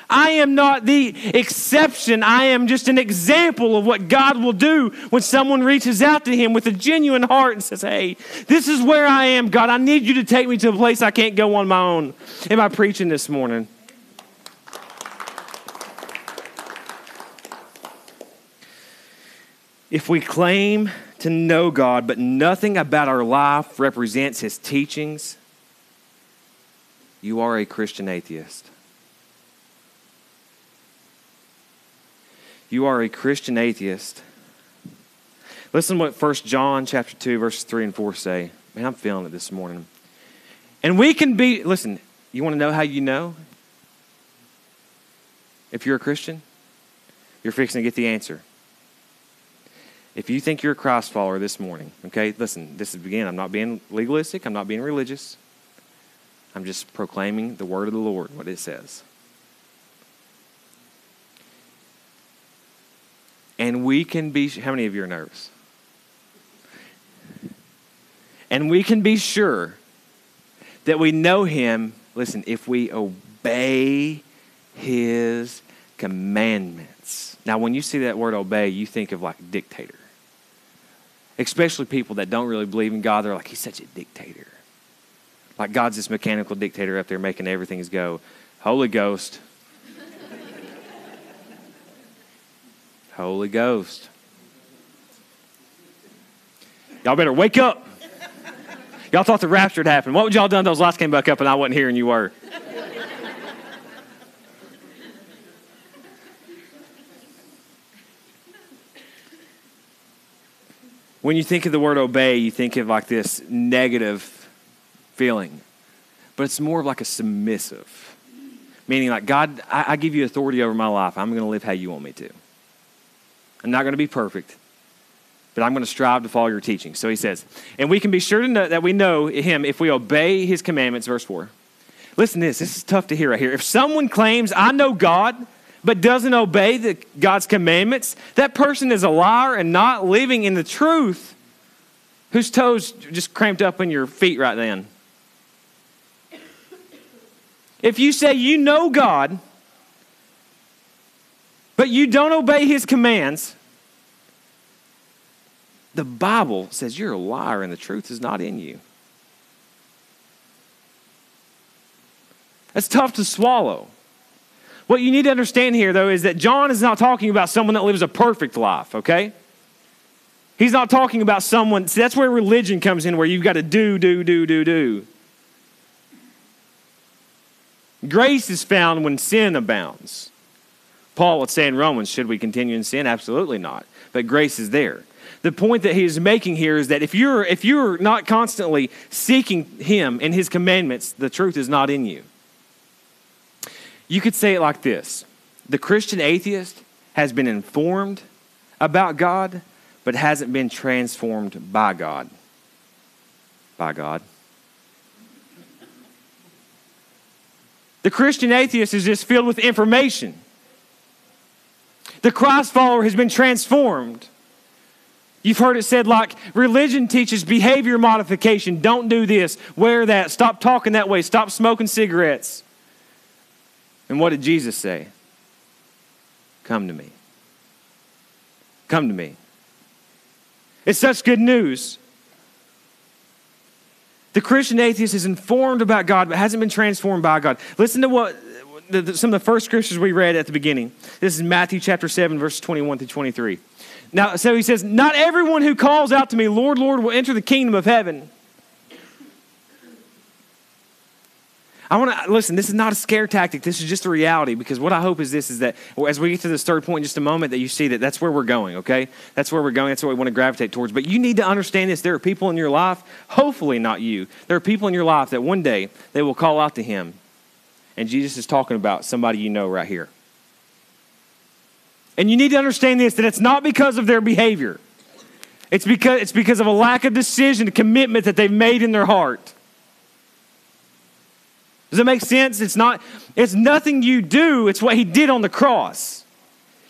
I 0.08 0.30
am 0.30 0.54
not 0.54 0.84
the 0.84 1.14
exception. 1.36 2.22
I 2.22 2.44
am 2.44 2.66
just 2.66 2.88
an 2.88 2.98
example 2.98 3.76
of 3.76 3.86
what 3.86 4.08
God 4.08 4.42
will 4.42 4.52
do 4.52 4.90
when 5.10 5.22
someone 5.22 5.62
reaches 5.62 6.02
out 6.02 6.24
to 6.26 6.36
Him 6.36 6.52
with 6.52 6.66
a 6.66 6.72
genuine 6.72 7.22
heart 7.22 7.54
and 7.54 7.64
says, 7.64 7.82
Hey, 7.82 8.16
this 8.46 8.68
is 8.68 8.82
where 8.82 9.06
I 9.06 9.24
am, 9.26 9.48
God. 9.48 9.70
I 9.70 9.78
need 9.78 10.02
you 10.02 10.14
to 10.14 10.24
take 10.24 10.46
me 10.46 10.56
to 10.58 10.68
a 10.68 10.72
place 10.72 11.02
I 11.02 11.10
can't 11.10 11.36
go 11.36 11.54
on 11.54 11.68
my 11.68 11.80
own. 11.80 12.14
Am 12.50 12.60
I 12.60 12.68
preaching 12.68 13.08
this 13.08 13.28
morning? 13.28 13.66
If 19.90 20.08
we 20.08 20.20
claim 20.20 20.90
to 21.20 21.30
know 21.30 21.70
God, 21.70 22.06
but 22.06 22.18
nothing 22.18 22.76
about 22.76 23.08
our 23.08 23.22
life 23.22 23.78
represents 23.78 24.40
His 24.40 24.58
teachings, 24.58 25.36
you 27.20 27.40
are 27.40 27.58
a 27.58 27.64
Christian 27.64 28.08
atheist. 28.08 28.68
You 32.70 32.86
are 32.86 33.02
a 33.02 33.08
Christian 33.08 33.56
atheist. 33.56 34.22
Listen 35.72 35.98
what 35.98 36.20
1 36.20 36.34
John 36.34 36.86
chapter 36.86 37.14
2, 37.16 37.38
verses 37.38 37.64
3 37.64 37.84
and 37.84 37.94
4 37.94 38.14
say. 38.14 38.50
Man, 38.74 38.84
I'm 38.84 38.94
feeling 38.94 39.26
it 39.26 39.30
this 39.30 39.52
morning. 39.52 39.86
And 40.82 40.98
we 40.98 41.14
can 41.14 41.36
be, 41.36 41.62
listen, 41.62 42.00
you 42.32 42.42
want 42.42 42.54
to 42.54 42.58
know 42.58 42.72
how 42.72 42.82
you 42.82 43.00
know? 43.00 43.34
If 45.72 45.86
you're 45.86 45.96
a 45.96 46.00
Christian, 46.00 46.42
you're 47.42 47.52
fixing 47.52 47.80
to 47.80 47.82
get 47.82 47.94
the 47.94 48.06
answer. 48.06 48.42
If 50.14 50.30
you 50.30 50.40
think 50.40 50.62
you're 50.62 50.72
a 50.72 50.76
Christ 50.76 51.10
follower 51.10 51.40
this 51.40 51.58
morning, 51.58 51.90
okay, 52.06 52.32
listen, 52.38 52.76
this 52.76 52.94
is 52.94 53.04
again, 53.04 53.26
I'm 53.26 53.34
not 53.34 53.50
being 53.50 53.80
legalistic, 53.90 54.46
I'm 54.46 54.52
not 54.52 54.68
being 54.68 54.80
religious. 54.80 55.36
I'm 56.54 56.64
just 56.64 56.92
proclaiming 56.94 57.56
the 57.56 57.64
word 57.64 57.88
of 57.88 57.94
the 57.94 58.00
Lord, 58.00 58.36
what 58.36 58.46
it 58.46 58.60
says. 58.60 59.02
And 63.58 63.84
we 63.84 64.04
can 64.04 64.30
be, 64.30 64.48
how 64.48 64.70
many 64.70 64.86
of 64.86 64.94
you 64.94 65.02
are 65.02 65.08
nervous? 65.08 65.50
And 68.50 68.70
we 68.70 68.84
can 68.84 69.02
be 69.02 69.16
sure 69.16 69.74
that 70.84 71.00
we 71.00 71.10
know 71.10 71.42
Him, 71.42 71.94
listen, 72.14 72.44
if 72.46 72.68
we 72.68 72.92
obey 72.92 74.22
His 74.76 75.60
commandments. 75.96 77.36
Now, 77.44 77.58
when 77.58 77.74
you 77.74 77.82
see 77.82 78.00
that 78.00 78.16
word 78.16 78.34
obey, 78.34 78.68
you 78.68 78.86
think 78.86 79.10
of 79.10 79.22
like 79.22 79.50
dictator 79.50 79.98
especially 81.38 81.84
people 81.86 82.16
that 82.16 82.30
don't 82.30 82.46
really 82.46 82.66
believe 82.66 82.92
in 82.92 83.00
God, 83.00 83.24
they're 83.24 83.34
like, 83.34 83.48
he's 83.48 83.58
such 83.58 83.80
a 83.80 83.86
dictator. 83.86 84.46
Like 85.58 85.72
God's 85.72 85.96
this 85.96 86.10
mechanical 86.10 86.56
dictator 86.56 86.98
up 86.98 87.06
there 87.06 87.18
making 87.18 87.46
everything 87.46 87.82
go. 87.88 88.20
Holy 88.60 88.88
Ghost. 88.88 89.40
Holy 93.12 93.48
Ghost. 93.48 94.08
Y'all 97.04 97.16
better 97.16 97.32
wake 97.32 97.58
up. 97.58 97.86
Y'all 99.12 99.22
thought 99.22 99.40
the 99.40 99.46
rapture 99.46 99.82
had 99.82 99.86
happened. 99.86 100.14
What 100.14 100.24
would 100.24 100.34
y'all 100.34 100.48
done 100.48 100.64
those 100.64 100.80
lights 100.80 100.96
came 100.96 101.12
back 101.12 101.28
up 101.28 101.38
and 101.38 101.48
I 101.48 101.54
wasn't 101.54 101.74
here 101.74 101.88
and 101.88 101.96
you 101.96 102.06
were? 102.06 102.32
When 111.24 111.38
you 111.38 111.42
think 111.42 111.64
of 111.64 111.72
the 111.72 111.80
word 111.80 111.96
obey, 111.96 112.36
you 112.36 112.50
think 112.50 112.76
of 112.76 112.86
like 112.86 113.06
this 113.06 113.40
negative 113.48 114.20
feeling, 115.14 115.62
but 116.36 116.42
it's 116.42 116.60
more 116.60 116.80
of 116.80 116.84
like 116.84 117.00
a 117.00 117.04
submissive, 117.06 118.14
meaning 118.86 119.08
like, 119.08 119.24
God, 119.24 119.62
I, 119.70 119.92
I 119.92 119.96
give 119.96 120.14
you 120.14 120.26
authority 120.26 120.62
over 120.62 120.74
my 120.74 120.86
life. 120.86 121.16
I'm 121.16 121.30
going 121.30 121.40
to 121.40 121.48
live 121.48 121.62
how 121.62 121.72
you 121.72 121.90
want 121.90 122.04
me 122.04 122.12
to. 122.12 122.28
I'm 123.62 123.70
not 123.70 123.84
going 123.84 123.94
to 123.94 123.96
be 123.96 124.06
perfect, 124.06 124.54
but 125.54 125.62
I'm 125.62 125.72
going 125.72 125.82
to 125.82 125.88
strive 125.90 126.24
to 126.24 126.28
follow 126.28 126.48
your 126.48 126.60
teaching. 126.60 126.94
So 126.94 127.08
he 127.08 127.16
says, 127.16 127.46
and 127.78 127.88
we 127.88 128.00
can 128.00 128.10
be 128.10 128.20
sure 128.20 128.42
to 128.42 128.48
know 128.48 128.68
that 128.68 128.82
we 128.82 128.92
know 128.92 129.28
him 129.28 129.64
if 129.64 129.80
we 129.80 129.90
obey 129.90 130.44
his 130.44 130.60
commandments, 130.60 131.06
verse 131.06 131.24
4. 131.24 131.48
Listen 132.18 132.42
to 132.42 132.48
this. 132.48 132.58
This 132.58 132.76
is 132.76 132.82
tough 132.82 133.06
to 133.06 133.16
hear 133.16 133.30
right 133.30 133.40
here. 133.40 133.52
If 133.52 133.62
someone 133.62 134.10
claims, 134.10 134.52
I 134.54 134.72
know 134.72 134.92
God, 134.92 135.46
but 135.84 136.00
doesn't 136.00 136.32
obey 136.32 136.78
the, 136.78 136.96
God's 137.18 137.46
commandments, 137.46 138.16
that 138.36 138.54
person 138.54 138.90
is 138.90 139.02
a 139.02 139.10
liar 139.10 139.54
and 139.54 139.72
not 139.72 140.06
living 140.06 140.44
in 140.44 140.54
the 140.54 140.64
truth. 140.64 141.34
Whose 142.32 142.50
toes 142.50 142.92
just 142.92 143.34
cramped 143.34 143.62
up 143.62 143.80
in 143.80 143.90
your 143.90 144.06
feet 144.06 144.38
right 144.38 144.54
then? 144.54 144.86
If 147.82 147.98
you 147.98 148.12
say 148.12 148.32
you 148.32 148.56
know 148.56 148.88
God, 148.88 149.38
but 151.76 151.90
you 151.90 152.06
don't 152.06 152.32
obey 152.32 152.66
his 152.66 152.86
commands, 152.86 153.54
the 155.94 156.04
Bible 156.04 156.68
says 156.70 156.98
you're 156.98 157.12
a 157.12 157.18
liar 157.18 157.62
and 157.62 157.70
the 157.72 157.76
truth 157.76 158.10
is 158.10 158.20
not 158.20 158.40
in 158.40 158.58
you. 158.58 158.80
That's 162.72 162.88
tough 162.88 163.12
to 163.14 163.24
swallow. 163.24 163.88
What 164.86 165.00
you 165.00 165.10
need 165.10 165.22
to 165.22 165.30
understand 165.30 165.74
here, 165.74 165.92
though, 165.92 166.08
is 166.08 166.22
that 166.22 166.36
John 166.36 166.70
is 166.70 166.82
not 166.82 166.98
talking 166.98 167.30
about 167.30 167.48
someone 167.48 167.74
that 167.74 167.84
lives 167.84 168.02
a 168.02 168.08
perfect 168.08 168.56
life, 168.56 168.94
okay? 168.94 169.32
He's 170.58 170.72
not 170.72 170.90
talking 170.90 171.22
about 171.22 171.42
someone, 171.42 171.88
see, 171.88 172.00
that's 172.00 172.16
where 172.16 172.30
religion 172.30 172.80
comes 172.80 173.06
in, 173.06 173.16
where 173.16 173.26
you've 173.26 173.42
got 173.42 173.54
to 173.54 173.62
do, 173.62 173.98
do, 173.98 174.22
do, 174.22 174.46
do, 174.46 174.64
do. 174.64 175.06
Grace 178.06 178.50
is 178.50 178.62
found 178.62 179.04
when 179.04 179.16
sin 179.16 179.56
abounds. 179.56 180.30
Paul 181.14 181.40
would 181.40 181.50
say 181.50 181.66
in 181.66 181.76
Romans, 181.76 182.08
should 182.08 182.26
we 182.26 182.38
continue 182.38 182.76
in 182.76 182.84
sin? 182.84 183.06
Absolutely 183.06 183.58
not. 183.58 183.86
But 184.12 184.26
grace 184.26 184.58
is 184.58 184.70
there. 184.70 185.04
The 185.42 185.52
point 185.52 185.82
that 185.82 185.94
he 185.94 186.04
is 186.04 186.18
making 186.18 186.56
here 186.56 186.76
is 186.76 186.88
that 186.88 187.02
if 187.02 187.14
you're 187.14 187.44
if 187.44 187.64
you're 187.64 187.98
not 187.98 188.26
constantly 188.26 188.90
seeking 189.10 189.64
him 189.78 190.18
and 190.22 190.34
his 190.34 190.48
commandments, 190.48 191.12
the 191.12 191.28
truth 191.28 191.56
is 191.56 191.68
not 191.68 191.90
in 191.90 192.06
you. 192.06 192.22
You 194.14 194.20
could 194.20 194.36
say 194.36 194.54
it 194.54 194.60
like 194.60 194.80
this 194.80 195.24
The 195.68 195.76
Christian 195.76 196.20
atheist 196.20 196.80
has 197.14 197.32
been 197.32 197.48
informed 197.48 198.22
about 198.80 199.16
God, 199.16 199.60
but 200.04 200.14
hasn't 200.14 200.52
been 200.52 200.68
transformed 200.68 201.72
by 201.72 201.94
God. 201.94 202.30
By 203.76 203.92
God. 203.92 204.22
The 208.04 208.10
Christian 208.10 208.52
atheist 208.52 208.94
is 208.94 209.04
just 209.04 209.24
filled 209.24 209.46
with 209.46 209.58
information. 209.58 210.34
The 212.22 212.30
Christ 212.30 212.72
follower 212.72 213.02
has 213.02 213.16
been 213.16 213.28
transformed. 213.28 214.28
You've 215.42 215.58
heard 215.58 215.76
it 215.76 215.82
said 215.82 216.06
like 216.06 216.36
religion 216.54 217.08
teaches 217.08 217.42
behavior 217.42 217.98
modification. 217.98 218.80
Don't 218.80 219.08
do 219.08 219.26
this, 219.26 219.58
wear 219.74 220.06
that, 220.06 220.30
stop 220.30 220.60
talking 220.60 220.92
that 220.92 221.08
way, 221.08 221.20
stop 221.20 221.50
smoking 221.50 221.88
cigarettes. 221.88 222.63
And 224.08 224.20
what 224.20 224.30
did 224.30 224.42
Jesus 224.42 224.76
say? 224.76 225.08
Come 226.64 226.88
to 226.88 226.94
me. 226.94 227.10
Come 228.88 229.08
to 229.08 229.14
me. 229.14 229.36
It's 230.84 230.98
such 230.98 231.24
good 231.24 231.40
news. 231.40 231.98
The 234.34 234.40
Christian 234.40 234.80
atheist 234.80 235.14
is 235.14 235.26
informed 235.26 235.80
about 235.80 236.06
God, 236.06 236.28
but 236.28 236.36
hasn't 236.36 236.60
been 236.60 236.68
transformed 236.68 237.22
by 237.22 237.40
God. 237.40 237.58
Listen 237.78 238.02
to 238.02 238.08
what 238.08 238.36
the, 238.90 239.02
the, 239.02 239.16
some 239.16 239.32
of 239.32 239.40
the 239.40 239.44
first 239.44 239.64
scriptures 239.64 239.98
we 239.98 240.12
read 240.12 240.36
at 240.36 240.46
the 240.46 240.52
beginning. 240.52 240.92
This 241.20 241.36
is 241.36 241.42
Matthew 241.42 241.80
chapter 241.80 242.08
7, 242.08 242.38
verses 242.38 242.60
21 242.60 242.98
through 242.98 243.06
23. 243.06 243.58
Now, 244.12 244.36
so 244.36 244.54
he 244.54 244.62
says, 244.62 244.82
Not 244.84 245.14
everyone 245.14 245.62
who 245.62 245.74
calls 245.74 246.12
out 246.12 246.30
to 246.30 246.36
me, 246.36 246.48
Lord, 246.48 246.78
Lord, 246.78 247.02
will 247.02 247.12
enter 247.12 247.32
the 247.32 247.42
kingdom 247.42 247.74
of 247.74 247.84
heaven. 247.84 248.30
I 251.90 251.98
want 251.98 252.12
to 252.24 252.32
listen. 252.32 252.56
This 252.56 252.68
is 252.68 252.74
not 252.74 252.92
a 252.92 252.94
scare 252.94 253.26
tactic. 253.26 253.62
This 253.62 253.80
is 253.80 253.88
just 253.88 254.06
a 254.06 254.10
reality 254.10 254.54
because 254.54 254.80
what 254.80 254.92
I 254.92 255.00
hope 255.00 255.20
is 255.20 255.30
this: 255.30 255.50
is 255.50 255.58
that 255.58 255.76
as 256.08 256.18
we 256.18 256.30
get 256.30 256.40
to 256.40 256.48
this 256.48 256.64
third 256.64 256.82
point 256.82 256.98
in 256.98 257.02
just 257.04 257.18
a 257.18 257.20
moment, 257.20 257.50
that 257.50 257.58
you 257.58 257.68
see 257.68 257.88
that 257.88 258.00
that's 258.00 258.20
where 258.20 258.32
we're 258.32 258.44
going. 258.44 258.76
Okay, 258.76 259.08
that's 259.34 259.52
where 259.52 259.62
we're 259.62 259.70
going. 259.70 259.90
That's 259.90 260.02
what 260.02 260.08
we 260.08 260.14
want 260.14 260.28
to 260.28 260.32
gravitate 260.32 260.72
towards. 260.72 260.92
But 260.92 261.06
you 261.06 261.18
need 261.18 261.36
to 261.36 261.46
understand 261.46 261.90
this: 261.90 262.00
there 262.00 262.14
are 262.14 262.18
people 262.18 262.48
in 262.48 262.56
your 262.56 262.70
life, 262.70 263.02
hopefully 263.28 263.78
not 263.78 264.00
you. 264.00 264.26
There 264.46 264.56
are 264.56 264.60
people 264.60 264.88
in 264.88 264.94
your 264.94 265.04
life 265.04 265.30
that 265.30 265.42
one 265.42 265.62
day 265.62 265.90
they 266.14 266.22
will 266.22 266.34
call 266.34 266.58
out 266.58 266.74
to 266.76 266.82
Him, 266.82 267.14
and 267.96 268.08
Jesus 268.08 268.38
is 268.38 268.46
talking 268.46 268.76
about 268.76 269.04
somebody 269.04 269.38
you 269.38 269.50
know 269.50 269.68
right 269.68 269.86
here. 269.86 270.08
And 272.16 272.30
you 272.30 272.36
need 272.36 272.52
to 272.52 272.56
understand 272.56 272.98
this: 272.98 273.14
that 273.14 273.26
it's 273.26 273.40
not 273.40 273.62
because 273.62 273.98
of 273.98 274.06
their 274.06 274.22
behavior. 274.22 274.80
It's 275.70 275.84
because 275.84 276.22
it's 276.22 276.32
because 276.32 276.60
of 276.60 276.66
a 276.66 276.72
lack 276.72 277.04
of 277.04 277.12
decision, 277.12 277.70
commitment 277.72 278.24
that 278.24 278.36
they've 278.36 278.50
made 278.50 278.82
in 278.82 278.92
their 278.92 279.06
heart. 279.06 279.52
Does 281.94 282.00
it 282.00 282.06
make 282.06 282.22
sense? 282.22 282.60
It's 282.60 282.74
not, 282.74 283.00
it's 283.36 283.54
nothing 283.54 284.02
you 284.02 284.20
do, 284.20 284.66
it's 284.66 284.82
what 284.82 284.96
he 284.96 285.04
did 285.04 285.30
on 285.30 285.42
the 285.42 285.48
cross. 285.48 286.24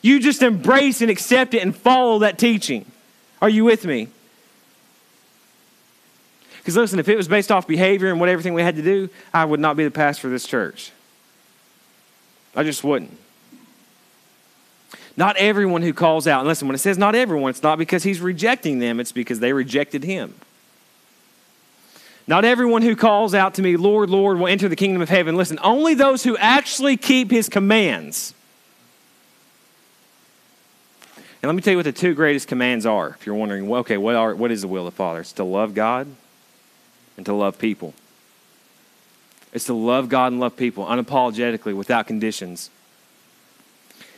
You 0.00 0.18
just 0.18 0.40
embrace 0.40 1.02
and 1.02 1.10
accept 1.10 1.52
it 1.52 1.62
and 1.62 1.76
follow 1.76 2.20
that 2.20 2.38
teaching. 2.38 2.86
Are 3.42 3.50
you 3.50 3.64
with 3.64 3.84
me? 3.84 4.08
Because 6.56 6.74
listen, 6.74 6.98
if 6.98 7.10
it 7.10 7.18
was 7.18 7.28
based 7.28 7.52
off 7.52 7.66
behavior 7.66 8.08
and 8.08 8.18
what 8.18 8.30
everything 8.30 8.54
we 8.54 8.62
had 8.62 8.76
to 8.76 8.82
do, 8.82 9.10
I 9.34 9.44
would 9.44 9.60
not 9.60 9.76
be 9.76 9.84
the 9.84 9.90
pastor 9.90 10.28
of 10.28 10.32
this 10.32 10.46
church. 10.46 10.90
I 12.56 12.62
just 12.62 12.82
wouldn't. 12.82 13.14
Not 15.18 15.36
everyone 15.36 15.82
who 15.82 15.92
calls 15.92 16.26
out, 16.26 16.38
and 16.38 16.48
listen, 16.48 16.66
when 16.66 16.74
it 16.74 16.78
says 16.78 16.96
not 16.96 17.14
everyone, 17.14 17.50
it's 17.50 17.62
not 17.62 17.76
because 17.76 18.04
he's 18.04 18.22
rejecting 18.22 18.78
them, 18.78 19.00
it's 19.00 19.12
because 19.12 19.40
they 19.40 19.52
rejected 19.52 20.02
him. 20.02 20.34
Not 22.26 22.44
everyone 22.44 22.82
who 22.82 22.96
calls 22.96 23.34
out 23.34 23.54
to 23.54 23.62
me, 23.62 23.76
Lord, 23.76 24.08
Lord, 24.08 24.38
will 24.38 24.46
enter 24.46 24.68
the 24.68 24.76
kingdom 24.76 25.02
of 25.02 25.10
heaven. 25.10 25.36
Listen, 25.36 25.58
only 25.62 25.94
those 25.94 26.24
who 26.24 26.36
actually 26.38 26.96
keep 26.96 27.30
his 27.30 27.48
commands. 27.48 28.32
And 31.42 31.48
let 31.50 31.54
me 31.54 31.60
tell 31.60 31.72
you 31.72 31.76
what 31.78 31.84
the 31.84 31.92
two 31.92 32.14
greatest 32.14 32.48
commands 32.48 32.86
are. 32.86 33.08
If 33.10 33.26
you're 33.26 33.34
wondering, 33.34 33.68
well, 33.68 33.80
okay, 33.80 33.98
what, 33.98 34.14
are, 34.14 34.34
what 34.34 34.50
is 34.50 34.62
the 34.62 34.68
will 34.68 34.86
of 34.86 34.94
the 34.94 34.96
Father? 34.96 35.20
It's 35.20 35.32
to 35.34 35.44
love 35.44 35.74
God 35.74 36.06
and 37.18 37.26
to 37.26 37.34
love 37.34 37.58
people. 37.58 37.92
It's 39.52 39.66
to 39.66 39.74
love 39.74 40.08
God 40.08 40.32
and 40.32 40.40
love 40.40 40.56
people 40.56 40.86
unapologetically, 40.86 41.76
without 41.76 42.06
conditions. 42.06 42.70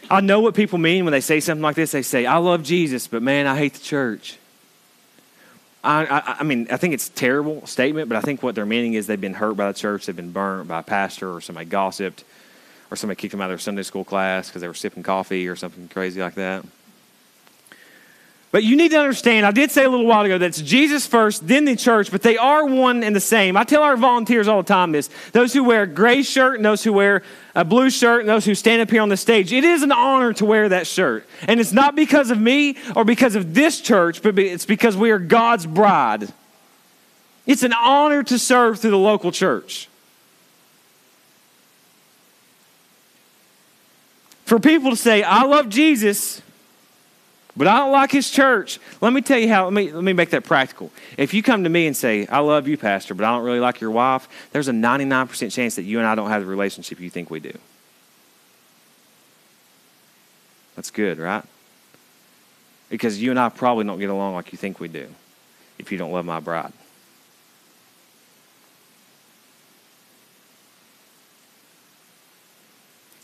I 0.09 0.21
know 0.21 0.38
what 0.38 0.55
people 0.55 0.79
mean 0.79 1.05
when 1.05 1.11
they 1.11 1.21
say 1.21 1.40
something 1.40 1.62
like 1.62 1.75
this. 1.75 1.90
They 1.90 2.03
say, 2.03 2.27
I 2.27 2.37
love 2.37 2.62
Jesus, 2.62 3.09
but 3.09 3.23
man, 3.23 3.49
I 3.49 3.57
hate 3.57 3.75
the 3.75 3.83
church. 3.83 4.38
I, 5.87 6.05
I, 6.05 6.37
I, 6.40 6.42
mean, 6.42 6.66
I 6.70 6.77
think 6.79 6.94
it's 6.94 7.09
a 7.09 7.12
terrible 7.12 7.64
statement, 7.64 8.09
but 8.09 8.18
I 8.18 8.20
think 8.20 8.42
what 8.42 8.57
they're 8.57 8.66
meaning 8.66 8.94
is 8.94 9.07
they've 9.07 9.20
been 9.20 9.35
hurt 9.35 9.57
by 9.57 9.70
the 9.70 9.79
church, 9.79 10.07
they've 10.07 10.16
been 10.16 10.33
burnt 10.33 10.66
by 10.66 10.81
a 10.81 10.83
pastor, 10.83 11.33
or 11.33 11.40
somebody 11.40 11.66
gossiped, 11.66 12.25
or 12.90 12.96
somebody 12.96 13.20
kicked 13.20 13.31
them 13.31 13.40
out 13.40 13.44
of 13.44 13.51
their 13.51 13.59
Sunday 13.59 13.85
school 13.85 14.05
class 14.05 14.49
because 14.49 14.62
they 14.62 14.68
were 14.68 14.75
sipping 14.75 15.05
coffee 15.05 15.46
or 15.46 15.55
something 15.55 15.87
crazy 15.88 16.20
like 16.20 16.35
that. 16.35 16.64
But 18.53 18.63
you 18.63 18.77
need 18.77 18.93
to 18.93 18.99
understand, 18.99 19.45
I 19.45 19.51
did 19.51 19.71
say 19.71 19.85
a 19.85 19.91
little 19.91 20.07
while 20.07 20.25
ago 20.25 20.39
that 20.39 20.47
it's 20.47 20.63
Jesus 20.63 21.07
first, 21.07 21.47
then 21.47 21.65
the 21.65 21.77
church, 21.77 22.11
but 22.11 22.23
they 22.23 22.39
are 22.39 22.65
one 22.65 23.03
and 23.03 23.15
the 23.15 23.21
same. 23.21 23.57
I 23.57 23.65
tell 23.65 23.83
our 23.83 23.97
volunteers 23.97 24.49
all 24.49 24.63
the 24.63 24.69
time 24.69 24.93
this 24.93 25.11
those 25.33 25.53
who 25.53 25.65
wear 25.65 25.83
a 25.83 25.87
gray 25.87 26.23
shirt 26.23 26.57
and 26.57 26.65
those 26.65 26.83
who 26.85 26.93
wear 26.93 27.23
a 27.55 27.65
blue 27.65 27.91
shirt 27.91 28.21
and 28.21 28.29
those 28.29 28.45
who 28.45 28.55
stand 28.55 28.81
up 28.81 28.91
here 28.91 29.03
on 29.03 29.09
the 29.09 29.17
stage, 29.17 29.53
it 29.53 29.65
is 29.65 29.83
an 29.83 29.93
honor 29.93 30.33
to 30.35 30.45
wear 30.45 30.69
that 30.69 30.87
shirt. 30.87 31.27
And 31.49 31.61
it's 31.61 31.73
not 31.73 31.97
because 31.97 32.31
of 32.31 32.41
me 32.41 32.77
or 32.95 33.05
because 33.05 33.35
of 33.35 33.53
this 33.53 33.81
church, 33.81 34.23
but 34.23 34.39
it's 34.39 34.67
because 34.67 34.97
we 34.97 35.11
are 35.11 35.19
God's 35.19 35.67
bride. 35.67 36.29
It's 37.47 37.63
an 37.63 37.73
honor 37.73 38.23
to 38.23 38.39
serve 38.39 38.81
through 38.81 38.91
the 38.93 38.99
local 38.99 39.33
church. 39.33 39.89
For 44.45 44.61
people 44.61 44.91
to 44.91 44.97
say, 44.97 45.25
I 45.25 45.43
love 45.43 45.69
Jesus, 45.69 46.41
but 47.57 47.66
I 47.66 47.79
don't 47.79 47.92
like 47.92 48.11
his 48.11 48.31
church. 48.31 48.79
Let 49.01 49.12
me 49.12 49.23
tell 49.23 49.38
you 49.38 49.49
how, 49.49 49.64
let 49.64 49.73
me, 49.73 49.90
let 49.90 50.05
me 50.05 50.12
make 50.12 50.31
that 50.31 50.45
practical. 50.45 50.90
If 51.16 51.33
you 51.33 51.42
come 51.42 51.64
to 51.64 51.71
me 51.71 51.87
and 51.87 51.97
say, 51.97 52.27
I 52.27 52.40
love 52.40 52.69
you, 52.69 52.77
Pastor, 52.77 53.14
but 53.14 53.25
I 53.25 53.31
don't 53.35 53.45
really 53.45 53.61
like 53.61 53.81
your 53.81 53.90
wife, 53.90 54.29
there's 54.53 54.69
a 54.69 54.73
99% 54.73 55.53
chance 55.53 55.77
that 55.77 55.85
you 55.85 55.99
and 55.99 56.07
I 56.07 56.14
don't 56.14 56.29
have 56.29 56.42
the 56.42 56.49
relationship 56.49 57.01
you 57.01 57.09
think 57.09 57.31
we 57.31 57.40
do. 57.40 57.57
That's 60.75 60.90
good, 60.90 61.19
right? 61.19 61.45
Because 62.90 63.21
you 63.21 63.31
and 63.31 63.40
I 63.40 63.49
probably 63.49 63.85
don't 63.85 63.99
get 63.99 64.11
along 64.11 64.35
like 64.35 64.53
you 64.53 64.59
think 64.59 64.79
we 64.79 64.88
do 64.88 65.09
if 65.79 65.90
you 65.90 65.97
don't 65.97 66.12
love 66.12 66.27
my 66.27 66.40
bride. 66.40 66.73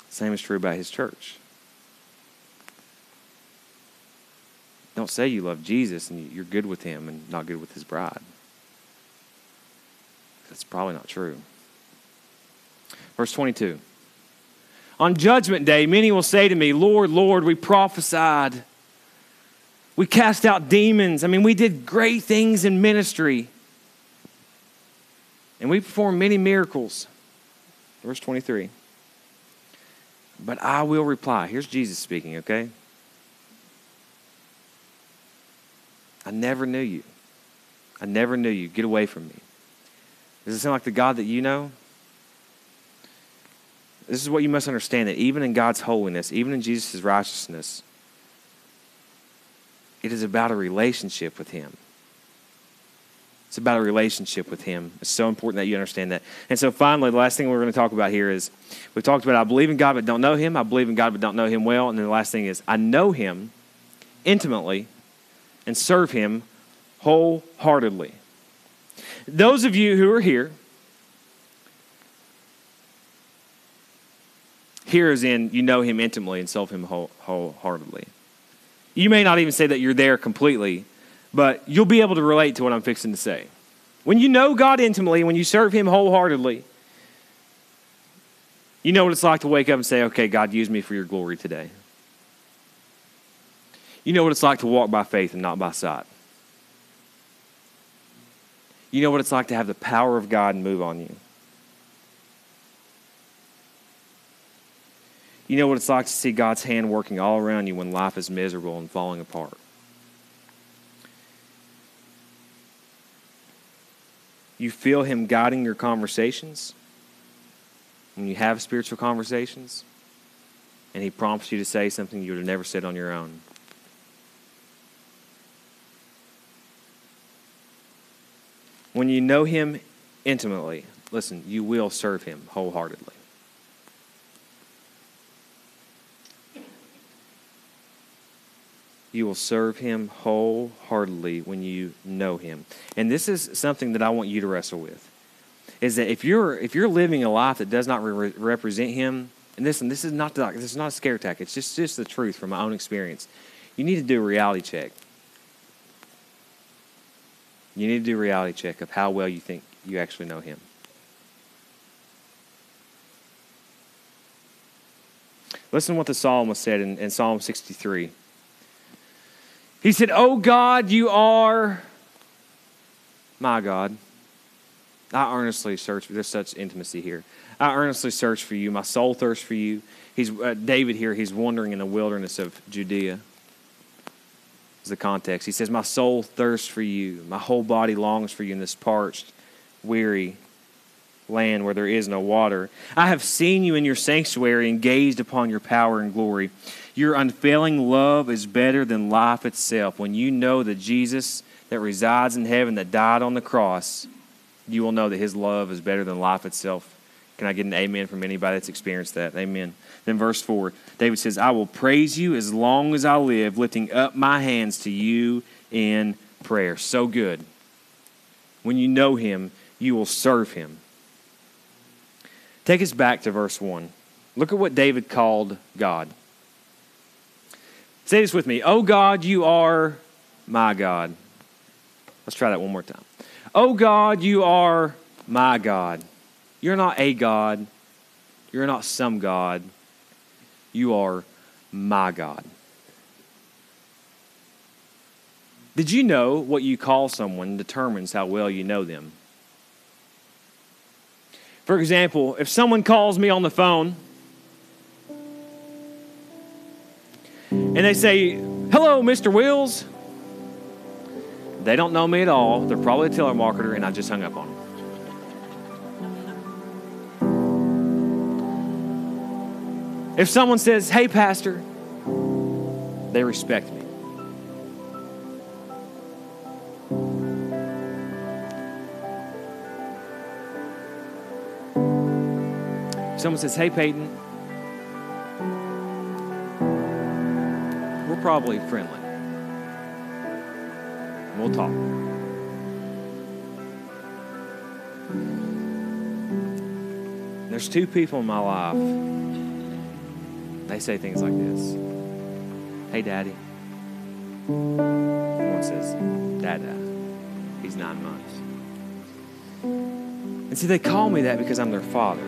Same 0.08 0.32
is 0.32 0.40
true 0.40 0.56
about 0.56 0.76
his 0.76 0.90
church. 0.90 1.36
Don't 4.94 5.10
say 5.10 5.26
you 5.26 5.42
love 5.42 5.62
Jesus 5.62 6.10
and 6.10 6.30
you're 6.32 6.44
good 6.44 6.66
with 6.66 6.82
him 6.82 7.08
and 7.08 7.28
not 7.30 7.46
good 7.46 7.60
with 7.60 7.72
his 7.74 7.84
bride. 7.84 8.20
That's 10.48 10.64
probably 10.64 10.94
not 10.94 11.08
true. 11.08 11.38
Verse 13.16 13.32
22. 13.32 13.78
On 15.00 15.16
judgment 15.16 15.64
day, 15.64 15.86
many 15.86 16.12
will 16.12 16.22
say 16.22 16.48
to 16.48 16.54
me, 16.54 16.72
Lord, 16.72 17.10
Lord, 17.10 17.44
we 17.44 17.54
prophesied. 17.54 18.62
We 19.96 20.06
cast 20.06 20.44
out 20.44 20.68
demons. 20.68 21.24
I 21.24 21.26
mean, 21.26 21.42
we 21.42 21.54
did 21.54 21.86
great 21.86 22.22
things 22.22 22.64
in 22.64 22.80
ministry. 22.80 23.48
And 25.60 25.70
we 25.70 25.80
performed 25.80 26.18
many 26.18 26.38
miracles. 26.38 27.06
Verse 28.02 28.20
23. 28.20 28.68
But 30.44 30.60
I 30.62 30.82
will 30.82 31.04
reply. 31.04 31.46
Here's 31.46 31.66
Jesus 31.66 31.98
speaking, 31.98 32.36
okay? 32.38 32.68
I 36.24 36.30
never 36.30 36.66
knew 36.66 36.80
you. 36.80 37.02
I 38.00 38.06
never 38.06 38.36
knew 38.36 38.48
you. 38.48 38.68
Get 38.68 38.84
away 38.84 39.06
from 39.06 39.28
me. 39.28 39.34
Does 40.44 40.54
it 40.54 40.58
sound 40.58 40.72
like 40.72 40.84
the 40.84 40.90
God 40.90 41.16
that 41.16 41.24
you 41.24 41.40
know? 41.40 41.70
This 44.08 44.20
is 44.20 44.28
what 44.28 44.42
you 44.42 44.48
must 44.48 44.66
understand 44.66 45.08
that 45.08 45.16
even 45.16 45.42
in 45.42 45.52
God's 45.52 45.80
holiness, 45.80 46.32
even 46.32 46.52
in 46.52 46.60
Jesus' 46.60 47.00
righteousness, 47.02 47.82
it 50.02 50.12
is 50.12 50.22
about 50.22 50.50
a 50.50 50.56
relationship 50.56 51.38
with 51.38 51.50
Him. 51.50 51.76
It's 53.48 53.58
about 53.58 53.78
a 53.78 53.82
relationship 53.82 54.50
with 54.50 54.62
Him. 54.62 54.92
It's 55.00 55.10
so 55.10 55.28
important 55.28 55.56
that 55.56 55.66
you 55.66 55.76
understand 55.76 56.10
that. 56.10 56.22
And 56.50 56.58
so, 56.58 56.72
finally, 56.72 57.10
the 57.10 57.18
last 57.18 57.36
thing 57.36 57.48
we're 57.50 57.60
going 57.60 57.72
to 57.72 57.78
talk 57.78 57.92
about 57.92 58.10
here 58.10 58.30
is 58.30 58.50
we've 58.94 59.04
talked 59.04 59.24
about 59.24 59.36
I 59.36 59.44
believe 59.44 59.70
in 59.70 59.76
God 59.76 59.92
but 59.92 60.04
don't 60.04 60.20
know 60.20 60.34
Him. 60.34 60.56
I 60.56 60.62
believe 60.62 60.88
in 60.88 60.94
God 60.94 61.12
but 61.12 61.20
don't 61.20 61.36
know 61.36 61.46
Him 61.46 61.64
well. 61.64 61.88
And 61.88 61.98
then 61.98 62.06
the 62.06 62.10
last 62.10 62.32
thing 62.32 62.46
is 62.46 62.62
I 62.66 62.76
know 62.76 63.12
Him 63.12 63.52
intimately 64.24 64.88
and 65.66 65.76
serve 65.76 66.10
Him 66.10 66.42
wholeheartedly. 67.00 68.12
Those 69.26 69.64
of 69.64 69.76
you 69.76 69.96
who 69.96 70.10
are 70.12 70.20
here, 70.20 70.50
here 74.84 75.10
is 75.10 75.24
in 75.24 75.50
you 75.52 75.62
know 75.62 75.82
Him 75.82 76.00
intimately 76.00 76.40
and 76.40 76.48
serve 76.48 76.70
Him 76.70 76.84
whole, 76.84 77.10
wholeheartedly. 77.20 78.06
You 78.94 79.08
may 79.08 79.24
not 79.24 79.38
even 79.38 79.52
say 79.52 79.66
that 79.66 79.78
you're 79.78 79.94
there 79.94 80.18
completely, 80.18 80.84
but 81.32 81.62
you'll 81.66 81.86
be 81.86 82.02
able 82.02 82.14
to 82.14 82.22
relate 82.22 82.56
to 82.56 82.64
what 82.64 82.72
I'm 82.72 82.82
fixing 82.82 83.10
to 83.12 83.16
say. 83.16 83.46
When 84.04 84.18
you 84.18 84.28
know 84.28 84.54
God 84.54 84.80
intimately, 84.80 85.24
when 85.24 85.36
you 85.36 85.44
serve 85.44 85.72
Him 85.72 85.86
wholeheartedly, 85.86 86.64
you 88.82 88.92
know 88.92 89.04
what 89.04 89.12
it's 89.12 89.22
like 89.22 89.42
to 89.42 89.48
wake 89.48 89.68
up 89.68 89.76
and 89.76 89.86
say, 89.86 90.02
okay, 90.04 90.26
God, 90.26 90.52
use 90.52 90.68
me 90.68 90.80
for 90.80 90.94
your 90.94 91.04
glory 91.04 91.36
today. 91.36 91.70
You 94.04 94.12
know 94.12 94.22
what 94.22 94.32
it's 94.32 94.42
like 94.42 94.60
to 94.60 94.66
walk 94.66 94.90
by 94.90 95.04
faith 95.04 95.32
and 95.32 95.42
not 95.42 95.58
by 95.58 95.70
sight. 95.70 96.06
You 98.90 99.00
know 99.02 99.10
what 99.10 99.20
it's 99.20 99.32
like 99.32 99.48
to 99.48 99.54
have 99.54 99.66
the 99.66 99.74
power 99.74 100.16
of 100.16 100.28
God 100.28 100.54
move 100.56 100.82
on 100.82 101.00
you. 101.00 101.14
You 105.48 105.56
know 105.58 105.66
what 105.66 105.76
it's 105.76 105.88
like 105.88 106.06
to 106.06 106.12
see 106.12 106.32
God's 106.32 106.62
hand 106.62 106.90
working 106.90 107.20
all 107.20 107.38
around 107.38 107.66
you 107.66 107.74
when 107.74 107.92
life 107.92 108.16
is 108.16 108.30
miserable 108.30 108.78
and 108.78 108.90
falling 108.90 109.20
apart. 109.20 109.56
You 114.58 114.70
feel 114.70 115.02
Him 115.02 115.26
guiding 115.26 115.64
your 115.64 115.74
conversations 115.74 116.74
when 118.14 118.28
you 118.28 118.34
have 118.36 118.62
spiritual 118.62 118.96
conversations. 118.98 119.84
and 120.94 121.02
He 121.02 121.10
prompts 121.10 121.50
you 121.50 121.58
to 121.58 121.64
say 121.64 121.88
something 121.88 122.22
you 122.22 122.32
would 122.32 122.38
have 122.38 122.46
never 122.46 122.64
said 122.64 122.84
on 122.84 122.94
your 122.94 123.10
own. 123.10 123.40
When 128.92 129.08
you 129.08 129.20
know 129.20 129.44
Him 129.44 129.80
intimately, 130.24 130.84
listen, 131.10 131.44
you 131.46 131.64
will 131.64 131.90
serve 131.90 132.24
Him 132.24 132.42
wholeheartedly. 132.50 133.14
You 139.12 139.26
will 139.26 139.34
serve 139.34 139.78
Him 139.78 140.08
wholeheartedly 140.08 141.42
when 141.42 141.62
you 141.62 141.92
know 142.04 142.38
Him. 142.38 142.64
And 142.96 143.10
this 143.10 143.28
is 143.28 143.50
something 143.52 143.92
that 143.92 144.02
I 144.02 144.08
want 144.08 144.28
you 144.28 144.40
to 144.40 144.46
wrestle 144.46 144.80
with. 144.80 145.08
Is 145.80 145.96
that 145.96 146.10
if 146.10 146.24
you're 146.24 146.56
if 146.56 146.74
you're 146.74 146.88
living 146.88 147.24
a 147.24 147.30
life 147.30 147.58
that 147.58 147.68
does 147.68 147.86
not 147.86 148.02
re- 148.02 148.32
represent 148.36 148.90
Him, 148.90 149.30
and 149.56 149.66
listen, 149.66 149.88
this 149.88 150.04
is 150.04 150.12
not 150.12 150.34
this 150.34 150.62
is 150.62 150.76
not 150.76 150.88
a 150.88 150.90
scare 150.90 151.18
tactic. 151.18 151.46
It's 151.46 151.54
just 151.54 151.76
just 151.76 151.96
the 151.96 152.04
truth 152.04 152.36
from 152.36 152.50
my 152.50 152.60
own 152.60 152.72
experience. 152.72 153.28
You 153.76 153.84
need 153.84 153.96
to 153.96 154.02
do 154.02 154.20
a 154.20 154.24
reality 154.24 154.60
check. 154.60 154.92
You 157.74 157.86
need 157.86 157.98
to 158.00 158.04
do 158.04 158.16
a 158.16 158.20
reality 158.20 158.52
check 158.52 158.80
of 158.80 158.90
how 158.90 159.10
well 159.10 159.28
you 159.28 159.40
think 159.40 159.62
you 159.84 159.98
actually 159.98 160.26
know 160.26 160.40
Him. 160.40 160.60
Listen 165.70 165.94
to 165.94 165.98
what 165.98 166.06
the 166.06 166.14
psalmist 166.14 166.60
said 166.60 166.80
in, 166.80 166.98
in 166.98 167.08
Psalm 167.08 167.40
63. 167.40 168.10
He 169.82 169.92
said, 169.92 170.10
Oh 170.12 170.36
God, 170.36 170.90
you 170.90 171.08
are 171.08 171.82
my 173.40 173.60
God. 173.60 173.96
I 175.12 175.34
earnestly 175.34 175.76
search 175.76 176.06
for, 176.06 176.12
there's 176.12 176.26
such 176.26 176.56
intimacy 176.56 177.00
here. 177.00 177.24
I 177.58 177.74
earnestly 177.74 178.10
search 178.10 178.44
for 178.44 178.54
you. 178.54 178.70
My 178.70 178.82
soul 178.82 179.14
thirsts 179.14 179.44
for 179.44 179.54
you. 179.54 179.82
He's, 180.14 180.30
uh, 180.40 180.54
David 180.54 180.96
here, 180.96 181.12
he's 181.14 181.34
wandering 181.34 181.72
in 181.72 181.78
the 181.78 181.86
wilderness 181.86 182.38
of 182.38 182.60
Judea. 182.70 183.18
Is 184.82 184.88
the 184.88 184.96
context. 184.96 185.46
He 185.46 185.52
says, 185.52 185.70
My 185.70 185.82
soul 185.82 186.22
thirsts 186.24 186.66
for 186.66 186.82
you. 186.82 187.24
My 187.28 187.38
whole 187.38 187.62
body 187.62 187.94
longs 187.94 188.32
for 188.32 188.42
you 188.42 188.52
in 188.52 188.58
this 188.58 188.74
parched, 188.74 189.32
weary 189.84 190.36
land 191.28 191.64
where 191.64 191.74
there 191.74 191.86
is 191.86 192.08
no 192.08 192.20
water. 192.20 192.68
I 192.96 193.08
have 193.08 193.22
seen 193.22 193.64
you 193.64 193.74
in 193.74 193.84
your 193.84 193.94
sanctuary 193.94 194.68
and 194.68 194.82
gazed 194.82 195.20
upon 195.20 195.50
your 195.50 195.60
power 195.60 196.00
and 196.00 196.12
glory. 196.12 196.50
Your 196.94 197.14
unfailing 197.14 197.88
love 197.90 198.28
is 198.28 198.44
better 198.44 198.84
than 198.84 199.08
life 199.08 199.46
itself. 199.46 199.98
When 199.98 200.14
you 200.14 200.30
know 200.30 200.62
that 200.62 200.78
Jesus 200.78 201.42
that 201.70 201.80
resides 201.80 202.36
in 202.36 202.44
heaven, 202.44 202.74
that 202.74 202.90
died 202.90 203.22
on 203.22 203.34
the 203.34 203.40
cross, 203.40 204.06
you 204.68 204.82
will 204.82 204.92
know 204.92 205.08
that 205.08 205.16
his 205.16 205.34
love 205.34 205.72
is 205.72 205.80
better 205.80 206.04
than 206.04 206.20
life 206.20 206.44
itself. 206.44 206.94
Can 207.38 207.46
I 207.46 207.54
get 207.54 207.66
an 207.66 207.72
amen 207.72 208.06
from 208.08 208.22
anybody 208.22 208.56
that's 208.56 208.68
experienced 208.68 209.14
that? 209.14 209.34
Amen. 209.34 209.74
Then, 210.04 210.18
verse 210.18 210.42
4, 210.42 210.72
David 210.98 211.18
says, 211.18 211.38
I 211.38 211.52
will 211.52 211.66
praise 211.66 212.18
you 212.18 212.34
as 212.34 212.52
long 212.52 212.94
as 212.94 213.04
I 213.04 213.16
live, 213.16 213.56
lifting 213.56 213.92
up 213.92 214.16
my 214.16 214.40
hands 214.40 214.78
to 214.80 214.90
you 214.90 215.42
in 215.70 216.16
prayer. 216.42 216.76
So 216.76 217.06
good. 217.06 217.44
When 218.62 218.76
you 218.76 218.88
know 218.88 219.16
him, 219.16 219.52
you 219.78 219.94
will 219.94 220.06
serve 220.06 220.52
him. 220.52 220.78
Take 222.64 222.82
us 222.82 222.92
back 222.92 223.22
to 223.22 223.30
verse 223.30 223.60
1. 223.60 223.90
Look 224.36 224.52
at 224.52 224.58
what 224.58 224.74
David 224.74 225.08
called 225.08 225.56
God. 225.76 226.08
Say 228.04 228.20
this 228.20 228.34
with 228.34 228.46
me. 228.46 228.62
Oh 228.62 228.82
God, 228.82 229.24
you 229.24 229.44
are 229.44 229.96
my 230.46 230.74
God. 230.74 231.14
Let's 232.26 232.36
try 232.36 232.50
that 232.50 232.60
one 232.60 232.72
more 232.72 232.82
time. 232.82 233.04
Oh 233.54 233.74
God, 233.74 234.22
you 234.22 234.44
are 234.44 234.94
my 235.26 235.58
God. 235.58 236.02
You're 236.60 236.76
not 236.76 236.98
a 236.98 237.14
God. 237.14 237.66
You're 238.52 238.66
not 238.66 238.84
some 238.84 239.18
God. 239.18 239.62
You 240.72 240.94
are 240.94 241.24
my 241.70 242.12
God. 242.12 242.44
Did 245.74 245.90
you 245.90 246.02
know 246.02 246.38
what 246.38 246.62
you 246.62 246.76
call 246.76 247.08
someone 247.08 247.56
determines 247.56 248.12
how 248.12 248.26
well 248.26 248.50
you 248.50 248.62
know 248.62 248.84
them? 248.84 249.12
For 251.64 251.78
example, 251.78 252.36
if 252.36 252.48
someone 252.48 252.82
calls 252.82 253.18
me 253.18 253.30
on 253.30 253.42
the 253.42 253.50
phone 253.50 253.94
and 257.50 257.76
they 257.76 257.94
say, 257.94 258.32
Hello, 258.32 259.02
Mr. 259.02 259.32
Wills, 259.32 259.84
they 261.62 261.76
don't 261.76 261.92
know 261.92 262.06
me 262.06 262.22
at 262.22 262.28
all. 262.28 262.66
They're 262.66 262.76
probably 262.76 263.08
a 263.08 263.10
telemarketer, 263.10 263.74
and 263.74 263.84
I 263.84 263.90
just 263.90 264.08
hung 264.08 264.22
up 264.22 264.36
on 264.36 264.48
them. 264.48 264.51
If 270.16 270.28
someone 270.28 270.58
says, 270.58 270.90
Hey, 270.90 271.08
Pastor, 271.08 271.62
they 273.12 273.24
respect 273.24 273.70
me. 273.70 273.80
If 283.14 283.20
someone 283.20 283.38
says, 283.38 283.56
Hey, 283.56 283.70
Peyton, 283.70 284.08
we're 288.08 288.20
probably 288.20 288.58
friendly. 288.68 289.00
We'll 291.38 291.54
talk. 291.54 291.72
There's 297.50 297.68
two 297.68 297.86
people 297.86 298.20
in 298.20 298.26
my 298.26 298.38
life. 298.38 299.41
They 300.72 300.80
say 300.80 300.96
things 300.96 301.20
like 301.20 301.36
this 301.36 301.76
Hey, 302.92 303.02
Daddy. 303.02 303.34
One 304.46 305.62
says, 305.62 305.92
Dada. 306.42 306.74
He's 307.60 307.76
nine 307.76 308.02
months. 308.02 308.32
And 309.62 310.56
see, 310.56 310.66
they 310.66 310.78
call 310.78 311.10
me 311.10 311.20
that 311.22 311.36
because 311.36 311.58
I'm 311.58 311.70
their 311.72 311.82
father. 311.82 312.24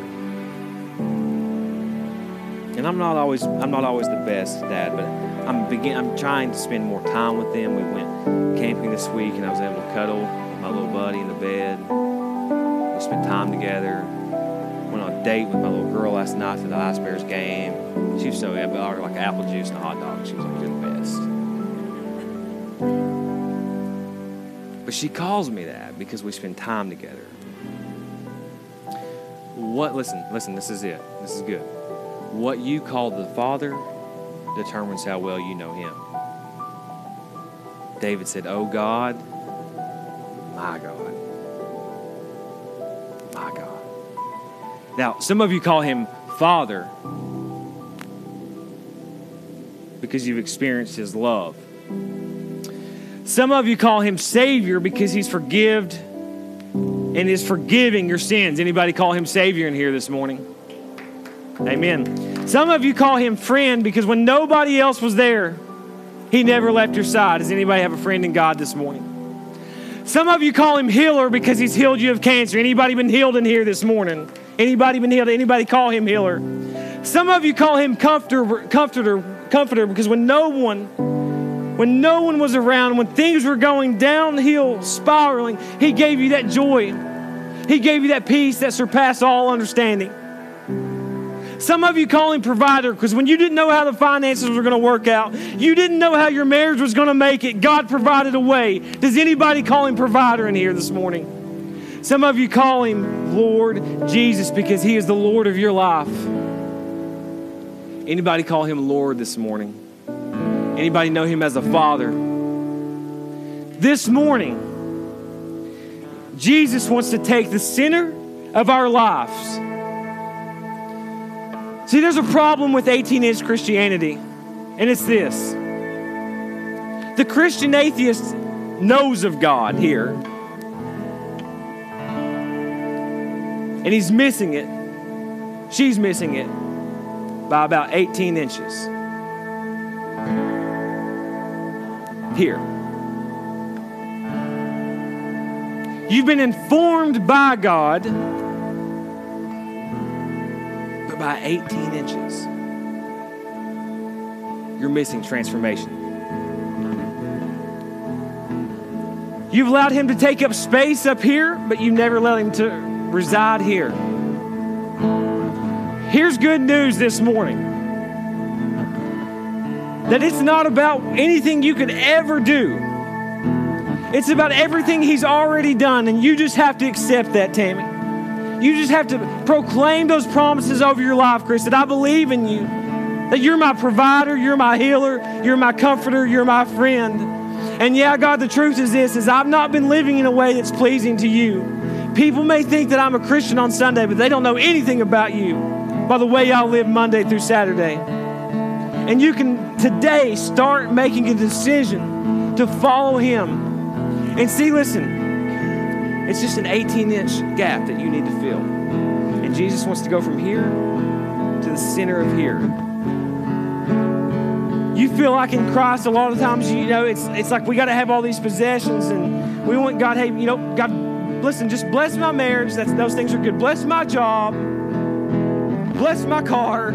And 2.76 2.86
I'm 2.86 2.98
not 2.98 3.16
always 3.16 3.44
I'm 3.44 3.70
not 3.70 3.82
always 3.82 4.08
the 4.08 4.22
best 4.26 4.60
dad, 4.60 4.94
but 4.94 5.06
I'm 5.48 5.66
begin 5.70 5.96
I'm 5.96 6.14
trying 6.14 6.50
to 6.50 6.58
spend 6.58 6.84
more 6.84 7.02
time 7.04 7.38
with 7.38 7.50
them. 7.54 7.76
We 7.76 7.82
went 7.82 8.58
camping 8.58 8.90
this 8.90 9.08
week 9.08 9.32
and 9.32 9.46
I 9.46 9.50
was 9.52 9.60
able 9.60 9.76
to 9.76 9.94
cuddle 9.94 10.20
my 10.60 10.68
little 10.68 10.88
buddy 10.88 11.18
in 11.18 11.28
the 11.28 11.34
bed. 11.34 11.78
We 12.94 13.00
spent 13.00 13.24
time 13.24 13.52
together. 13.52 14.04
Went 14.90 15.02
on 15.02 15.12
a 15.12 15.24
date 15.24 15.46
with 15.46 15.62
my 15.62 15.68
little 15.70 15.90
girl 15.90 16.12
last 16.12 16.36
night 16.36 16.58
to 16.58 16.68
the 16.68 16.76
Ice 16.76 16.98
Bears 16.98 17.24
game. 17.24 17.84
Was 18.34 18.40
so 18.40 18.52
bought 18.66 18.96
her 18.96 19.00
like 19.00 19.14
apple 19.14 19.44
juice 19.44 19.68
and 19.68 19.78
a 19.78 19.80
hot 19.80 20.00
dog. 20.00 20.26
She 20.26 20.34
was 20.34 20.44
like, 20.44 20.60
You're 20.60 20.80
the 20.80 20.88
best. 20.90 21.14
But 24.84 24.92
she 24.92 25.08
calls 25.08 25.48
me 25.48 25.66
that 25.66 25.96
because 26.00 26.24
we 26.24 26.32
spend 26.32 26.56
time 26.56 26.90
together. 26.90 27.22
What 29.54 29.94
listen, 29.94 30.24
listen, 30.32 30.56
this 30.56 30.68
is 30.68 30.82
it. 30.82 31.00
This 31.22 31.36
is 31.36 31.42
good. 31.42 31.60
What 32.32 32.58
you 32.58 32.80
call 32.80 33.12
the 33.12 33.26
Father 33.36 33.78
determines 34.56 35.04
how 35.04 35.20
well 35.20 35.38
you 35.38 35.54
know 35.54 35.72
Him. 35.72 35.94
David 38.00 38.26
said, 38.26 38.48
Oh 38.48 38.64
God, 38.64 39.14
my 40.56 40.80
God, 40.80 41.14
my 43.32 43.52
God. 43.54 44.98
Now, 44.98 45.20
some 45.20 45.40
of 45.40 45.52
you 45.52 45.60
call 45.60 45.82
Him 45.82 46.08
Father 46.36 46.90
because 50.14 50.28
you've 50.28 50.38
experienced 50.38 50.94
His 50.94 51.16
love. 51.16 51.56
Some 53.24 53.50
of 53.50 53.66
you 53.66 53.76
call 53.76 54.00
Him 54.00 54.16
Savior 54.16 54.78
because 54.78 55.12
He's 55.12 55.28
forgived 55.28 55.94
and 55.94 57.18
is 57.18 57.44
forgiving 57.44 58.08
your 58.08 58.18
sins. 58.18 58.60
Anybody 58.60 58.92
call 58.92 59.12
Him 59.12 59.26
Savior 59.26 59.66
in 59.66 59.74
here 59.74 59.90
this 59.90 60.08
morning? 60.08 60.54
Amen. 61.60 62.46
Some 62.46 62.70
of 62.70 62.84
you 62.84 62.94
call 62.94 63.16
him 63.16 63.36
friend 63.36 63.82
because 63.82 64.06
when 64.06 64.24
nobody 64.24 64.78
else 64.78 65.02
was 65.02 65.16
there, 65.16 65.56
he 66.30 66.44
never 66.44 66.70
left 66.70 66.94
your 66.94 67.04
side. 67.04 67.38
Does 67.38 67.50
anybody 67.50 67.82
have 67.82 67.92
a 67.92 67.96
friend 67.96 68.24
in 68.24 68.32
God 68.32 68.56
this 68.56 68.76
morning? 68.76 69.10
Some 70.04 70.28
of 70.28 70.44
you 70.44 70.52
call 70.52 70.78
him 70.78 70.88
healer 70.88 71.28
because 71.28 71.58
he's 71.58 71.74
healed 71.74 72.00
you 72.00 72.12
of 72.12 72.20
cancer. 72.20 72.58
Anybody 72.58 72.94
been 72.94 73.08
healed 73.08 73.36
in 73.36 73.44
here 73.44 73.64
this 73.64 73.82
morning? 73.82 74.30
Anybody 74.60 75.00
been 75.00 75.10
healed? 75.10 75.28
Anybody 75.28 75.64
call 75.64 75.90
him 75.90 76.06
healer? 76.06 76.40
Some 77.04 77.28
of 77.28 77.44
you 77.44 77.52
call 77.52 77.76
him 77.76 77.96
comforter, 77.96 78.66
comforter, 78.68 79.33
comforter 79.54 79.86
because 79.86 80.08
when 80.08 80.26
no 80.26 80.48
one, 80.48 81.76
when 81.76 82.00
no 82.00 82.22
one 82.22 82.40
was 82.40 82.56
around, 82.56 82.96
when 82.96 83.06
things 83.06 83.44
were 83.44 83.54
going 83.54 83.98
downhill, 83.98 84.82
spiraling, 84.82 85.56
he 85.78 85.92
gave 85.92 86.18
you 86.18 86.30
that 86.30 86.48
joy. 86.48 86.92
He 87.68 87.78
gave 87.78 88.02
you 88.02 88.08
that 88.08 88.26
peace 88.26 88.58
that 88.58 88.72
surpassed 88.72 89.22
all 89.22 89.50
understanding. 89.50 90.12
Some 91.60 91.84
of 91.84 91.96
you 91.96 92.08
call 92.08 92.32
him 92.32 92.42
provider 92.42 92.92
because 92.92 93.14
when 93.14 93.28
you 93.28 93.36
didn't 93.36 93.54
know 93.54 93.70
how 93.70 93.84
the 93.84 93.92
finances 93.92 94.50
were 94.50 94.62
going 94.62 94.72
to 94.72 94.78
work 94.78 95.06
out, 95.06 95.34
you 95.34 95.76
didn't 95.76 96.00
know 96.00 96.16
how 96.16 96.26
your 96.26 96.44
marriage 96.44 96.80
was 96.80 96.92
going 96.92 97.06
to 97.06 97.14
make 97.14 97.44
it, 97.44 97.60
God 97.60 97.88
provided 97.88 98.34
a 98.34 98.40
way. 98.40 98.80
Does 98.80 99.16
anybody 99.16 99.62
call 99.62 99.86
him 99.86 99.94
provider 99.94 100.48
in 100.48 100.56
here 100.56 100.72
this 100.72 100.90
morning? 100.90 102.02
Some 102.02 102.24
of 102.24 102.38
you 102.38 102.48
call 102.48 102.82
him 102.82 103.36
Lord 103.36 104.08
Jesus 104.08 104.50
because 104.50 104.82
he 104.82 104.96
is 104.96 105.06
the 105.06 105.14
Lord 105.14 105.46
of 105.46 105.56
your 105.56 105.70
life. 105.70 106.33
Anybody 108.06 108.42
call 108.42 108.64
him 108.64 108.86
Lord 108.86 109.16
this 109.16 109.38
morning? 109.38 109.80
Anybody 110.76 111.08
know 111.08 111.24
him 111.24 111.42
as 111.42 111.56
a 111.56 111.62
father? 111.62 112.10
This 113.80 114.08
morning, 114.08 114.60
Jesus 116.36 116.86
wants 116.90 117.10
to 117.10 117.18
take 117.18 117.50
the 117.50 117.58
center 117.58 118.12
of 118.54 118.68
our 118.68 118.90
lives. 118.90 119.54
See, 121.90 122.00
there's 122.00 122.18
a 122.18 122.22
problem 122.24 122.74
with 122.74 122.88
18 122.88 123.24
inch 123.24 123.42
Christianity, 123.42 124.12
and 124.12 124.90
it's 124.90 125.06
this 125.06 125.52
the 127.16 127.24
Christian 127.24 127.74
atheist 127.74 128.34
knows 128.34 129.24
of 129.24 129.40
God 129.40 129.76
here, 129.76 130.08
and 133.78 133.86
he's 133.86 134.12
missing 134.12 134.52
it. 134.52 134.68
She's 135.72 135.98
missing 135.98 136.34
it 136.34 136.63
by 137.48 137.64
about 137.64 137.90
18 137.92 138.36
inches. 138.36 138.86
Here. 142.36 142.58
You've 146.10 146.26
been 146.26 146.40
informed 146.40 147.26
by 147.26 147.56
God, 147.56 148.02
but 151.08 151.18
by 151.18 151.40
18 151.42 151.94
inches, 151.94 152.44
you're 154.80 154.90
missing 154.90 155.22
transformation. 155.22 156.02
You've 159.50 159.68
allowed 159.68 159.92
Him 159.92 160.08
to 160.08 160.14
take 160.14 160.42
up 160.42 160.52
space 160.52 161.06
up 161.06 161.22
here, 161.22 161.56
but 161.56 161.80
you 161.80 161.90
never 161.90 162.20
let 162.20 162.38
Him 162.38 162.52
to 162.52 162.68
reside 162.70 163.60
here. 163.60 163.92
Here's 166.14 166.38
good 166.38 166.60
news 166.60 166.96
this 166.96 167.20
morning 167.20 167.60
that 170.08 170.22
it's 170.22 170.40
not 170.40 170.64
about 170.64 171.02
anything 171.02 171.64
you 171.64 171.74
could 171.74 171.90
ever 171.90 172.38
do. 172.38 172.78
It's 174.12 174.28
about 174.28 174.52
everything 174.52 175.02
He's 175.02 175.24
already 175.24 175.74
done, 175.74 176.06
and 176.06 176.22
you 176.22 176.36
just 176.36 176.54
have 176.54 176.78
to 176.78 176.86
accept 176.86 177.32
that, 177.32 177.52
Tammy. 177.52 178.64
You 178.64 178.76
just 178.76 178.92
have 178.92 179.08
to 179.08 179.42
proclaim 179.44 180.06
those 180.06 180.24
promises 180.28 180.82
over 180.82 181.02
your 181.02 181.16
life, 181.16 181.46
Chris, 181.46 181.64
that 181.64 181.74
I 181.74 181.84
believe 181.84 182.30
in 182.30 182.46
you, 182.46 182.60
that 182.60 183.40
you're 183.40 183.56
my 183.56 183.72
provider, 183.72 184.36
you're 184.36 184.56
my 184.56 184.78
healer, 184.78 185.20
you're 185.42 185.56
my 185.56 185.72
comforter, 185.72 186.24
you're 186.24 186.44
my 186.44 186.64
friend. 186.64 187.20
And 187.82 187.96
yeah, 187.96 188.16
God, 188.18 188.38
the 188.38 188.46
truth 188.46 188.78
is 188.78 188.92
this 188.92 189.16
is 189.16 189.26
I've 189.26 189.48
not 189.48 189.72
been 189.72 189.88
living 189.88 190.18
in 190.18 190.26
a 190.26 190.30
way 190.30 190.52
that's 190.52 190.70
pleasing 190.70 191.16
to 191.16 191.26
you. 191.26 192.12
People 192.14 192.44
may 192.44 192.62
think 192.62 192.90
that 192.90 193.00
I'm 193.00 193.16
a 193.16 193.26
Christian 193.26 193.58
on 193.58 193.72
Sunday, 193.72 194.06
but 194.06 194.16
they 194.16 194.28
don't 194.28 194.44
know 194.44 194.54
anything 194.54 195.00
about 195.00 195.34
you 195.34 195.74
by 196.08 196.18
the 196.18 196.26
way 196.26 196.52
I 196.52 196.62
live 196.64 196.86
Monday 196.86 197.24
through 197.24 197.40
Saturday. 197.40 197.96
And 197.96 199.20
you 199.20 199.32
can 199.32 199.76
today 199.78 200.34
start 200.36 200.92
making 200.92 201.28
a 201.28 201.34
decision 201.34 202.56
to 202.56 202.66
follow 202.66 203.18
Him 203.18 204.38
and 204.38 204.50
see, 204.50 204.70
listen, 204.70 206.26
it's 206.28 206.40
just 206.40 206.58
an 206.58 206.66
18 206.66 207.12
inch 207.12 207.56
gap 207.56 207.86
that 207.86 208.00
you 208.00 208.10
need 208.10 208.24
to 208.24 208.40
fill. 208.40 208.58
And 208.58 209.54
Jesus 209.54 209.84
wants 209.84 210.02
to 210.02 210.10
go 210.10 210.20
from 210.20 210.38
here 210.38 210.62
to 210.62 211.70
the 211.70 211.76
center 211.76 212.20
of 212.20 212.36
here. 212.36 212.60
You 214.96 215.14
feel 215.16 215.32
like 215.32 215.52
in 215.52 215.72
Christ, 215.72 216.06
a 216.06 216.10
lot 216.10 216.32
of 216.32 216.38
times, 216.38 216.70
you 216.70 216.86
know, 216.86 217.04
it's, 217.04 217.26
it's 217.28 217.50
like 217.50 217.66
we 217.66 217.76
got 217.76 217.86
to 217.86 217.92
have 217.92 218.10
all 218.10 218.22
these 218.22 218.40
possessions 218.40 219.06
and 219.06 219.66
we 219.66 219.76
want 219.76 219.98
God, 219.98 220.16
hey, 220.16 220.26
you 220.26 220.46
know, 220.46 220.74
God, 220.76 220.90
listen, 221.42 221.68
just 221.68 221.90
bless 221.90 222.16
my 222.16 222.32
marriage. 222.32 222.74
That's, 222.74 222.92
those 222.92 223.14
things 223.14 223.34
are 223.34 223.38
good. 223.38 223.58
Bless 223.58 223.84
my 223.84 224.04
job. 224.04 224.54
Bless 225.94 226.24
my 226.24 226.42
car. 226.42 226.90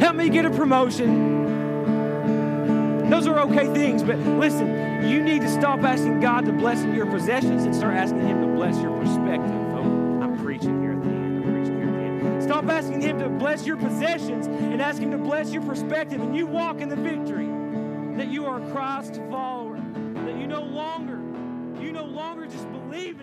Help 0.00 0.16
me 0.16 0.28
get 0.30 0.44
a 0.44 0.50
promotion. 0.50 1.36
Those 3.10 3.26
are 3.26 3.38
okay 3.40 3.72
things, 3.72 4.02
but 4.02 4.18
listen, 4.18 5.06
you 5.08 5.22
need 5.22 5.42
to 5.42 5.48
stop 5.48 5.82
asking 5.82 6.20
God 6.20 6.44
to 6.46 6.52
bless 6.52 6.84
your 6.84 7.06
possessions 7.06 7.64
and 7.64 7.74
start 7.74 7.94
asking 7.94 8.26
Him 8.26 8.40
to 8.40 8.46
bless 8.48 8.80
your 8.80 8.98
perspective. 8.98 9.50
Oh, 9.50 10.20
I'm 10.22 10.36
preaching 10.38 10.80
here 10.82 10.92
at 10.92 11.02
the 11.02 11.08
end. 11.08 11.44
I'm 11.44 11.52
preaching 11.52 11.76
here 11.78 11.88
at 11.88 12.20
the 12.20 12.28
end. 12.28 12.42
Stop 12.42 12.64
asking 12.66 13.00
Him 13.00 13.18
to 13.18 13.28
bless 13.28 13.66
your 13.66 13.76
possessions 13.76 14.46
and 14.46 14.80
ask 14.82 15.00
Him 15.00 15.10
to 15.10 15.18
bless 15.18 15.52
your 15.52 15.62
perspective, 15.62 16.20
and 16.20 16.36
you 16.36 16.46
walk 16.46 16.80
in 16.80 16.88
the 16.88 16.96
victory 16.96 17.48
that 18.16 18.28
you 18.28 18.46
are 18.46 18.62
a 18.62 18.70
Christ 18.72 19.20
follower, 19.30 19.80
that 20.26 20.36
you 20.38 20.46
no 20.46 20.62
longer, 20.62 21.20
you 21.82 21.92
no 21.92 22.04
longer 22.04 22.46
just 22.46 22.70
believe 22.72 23.20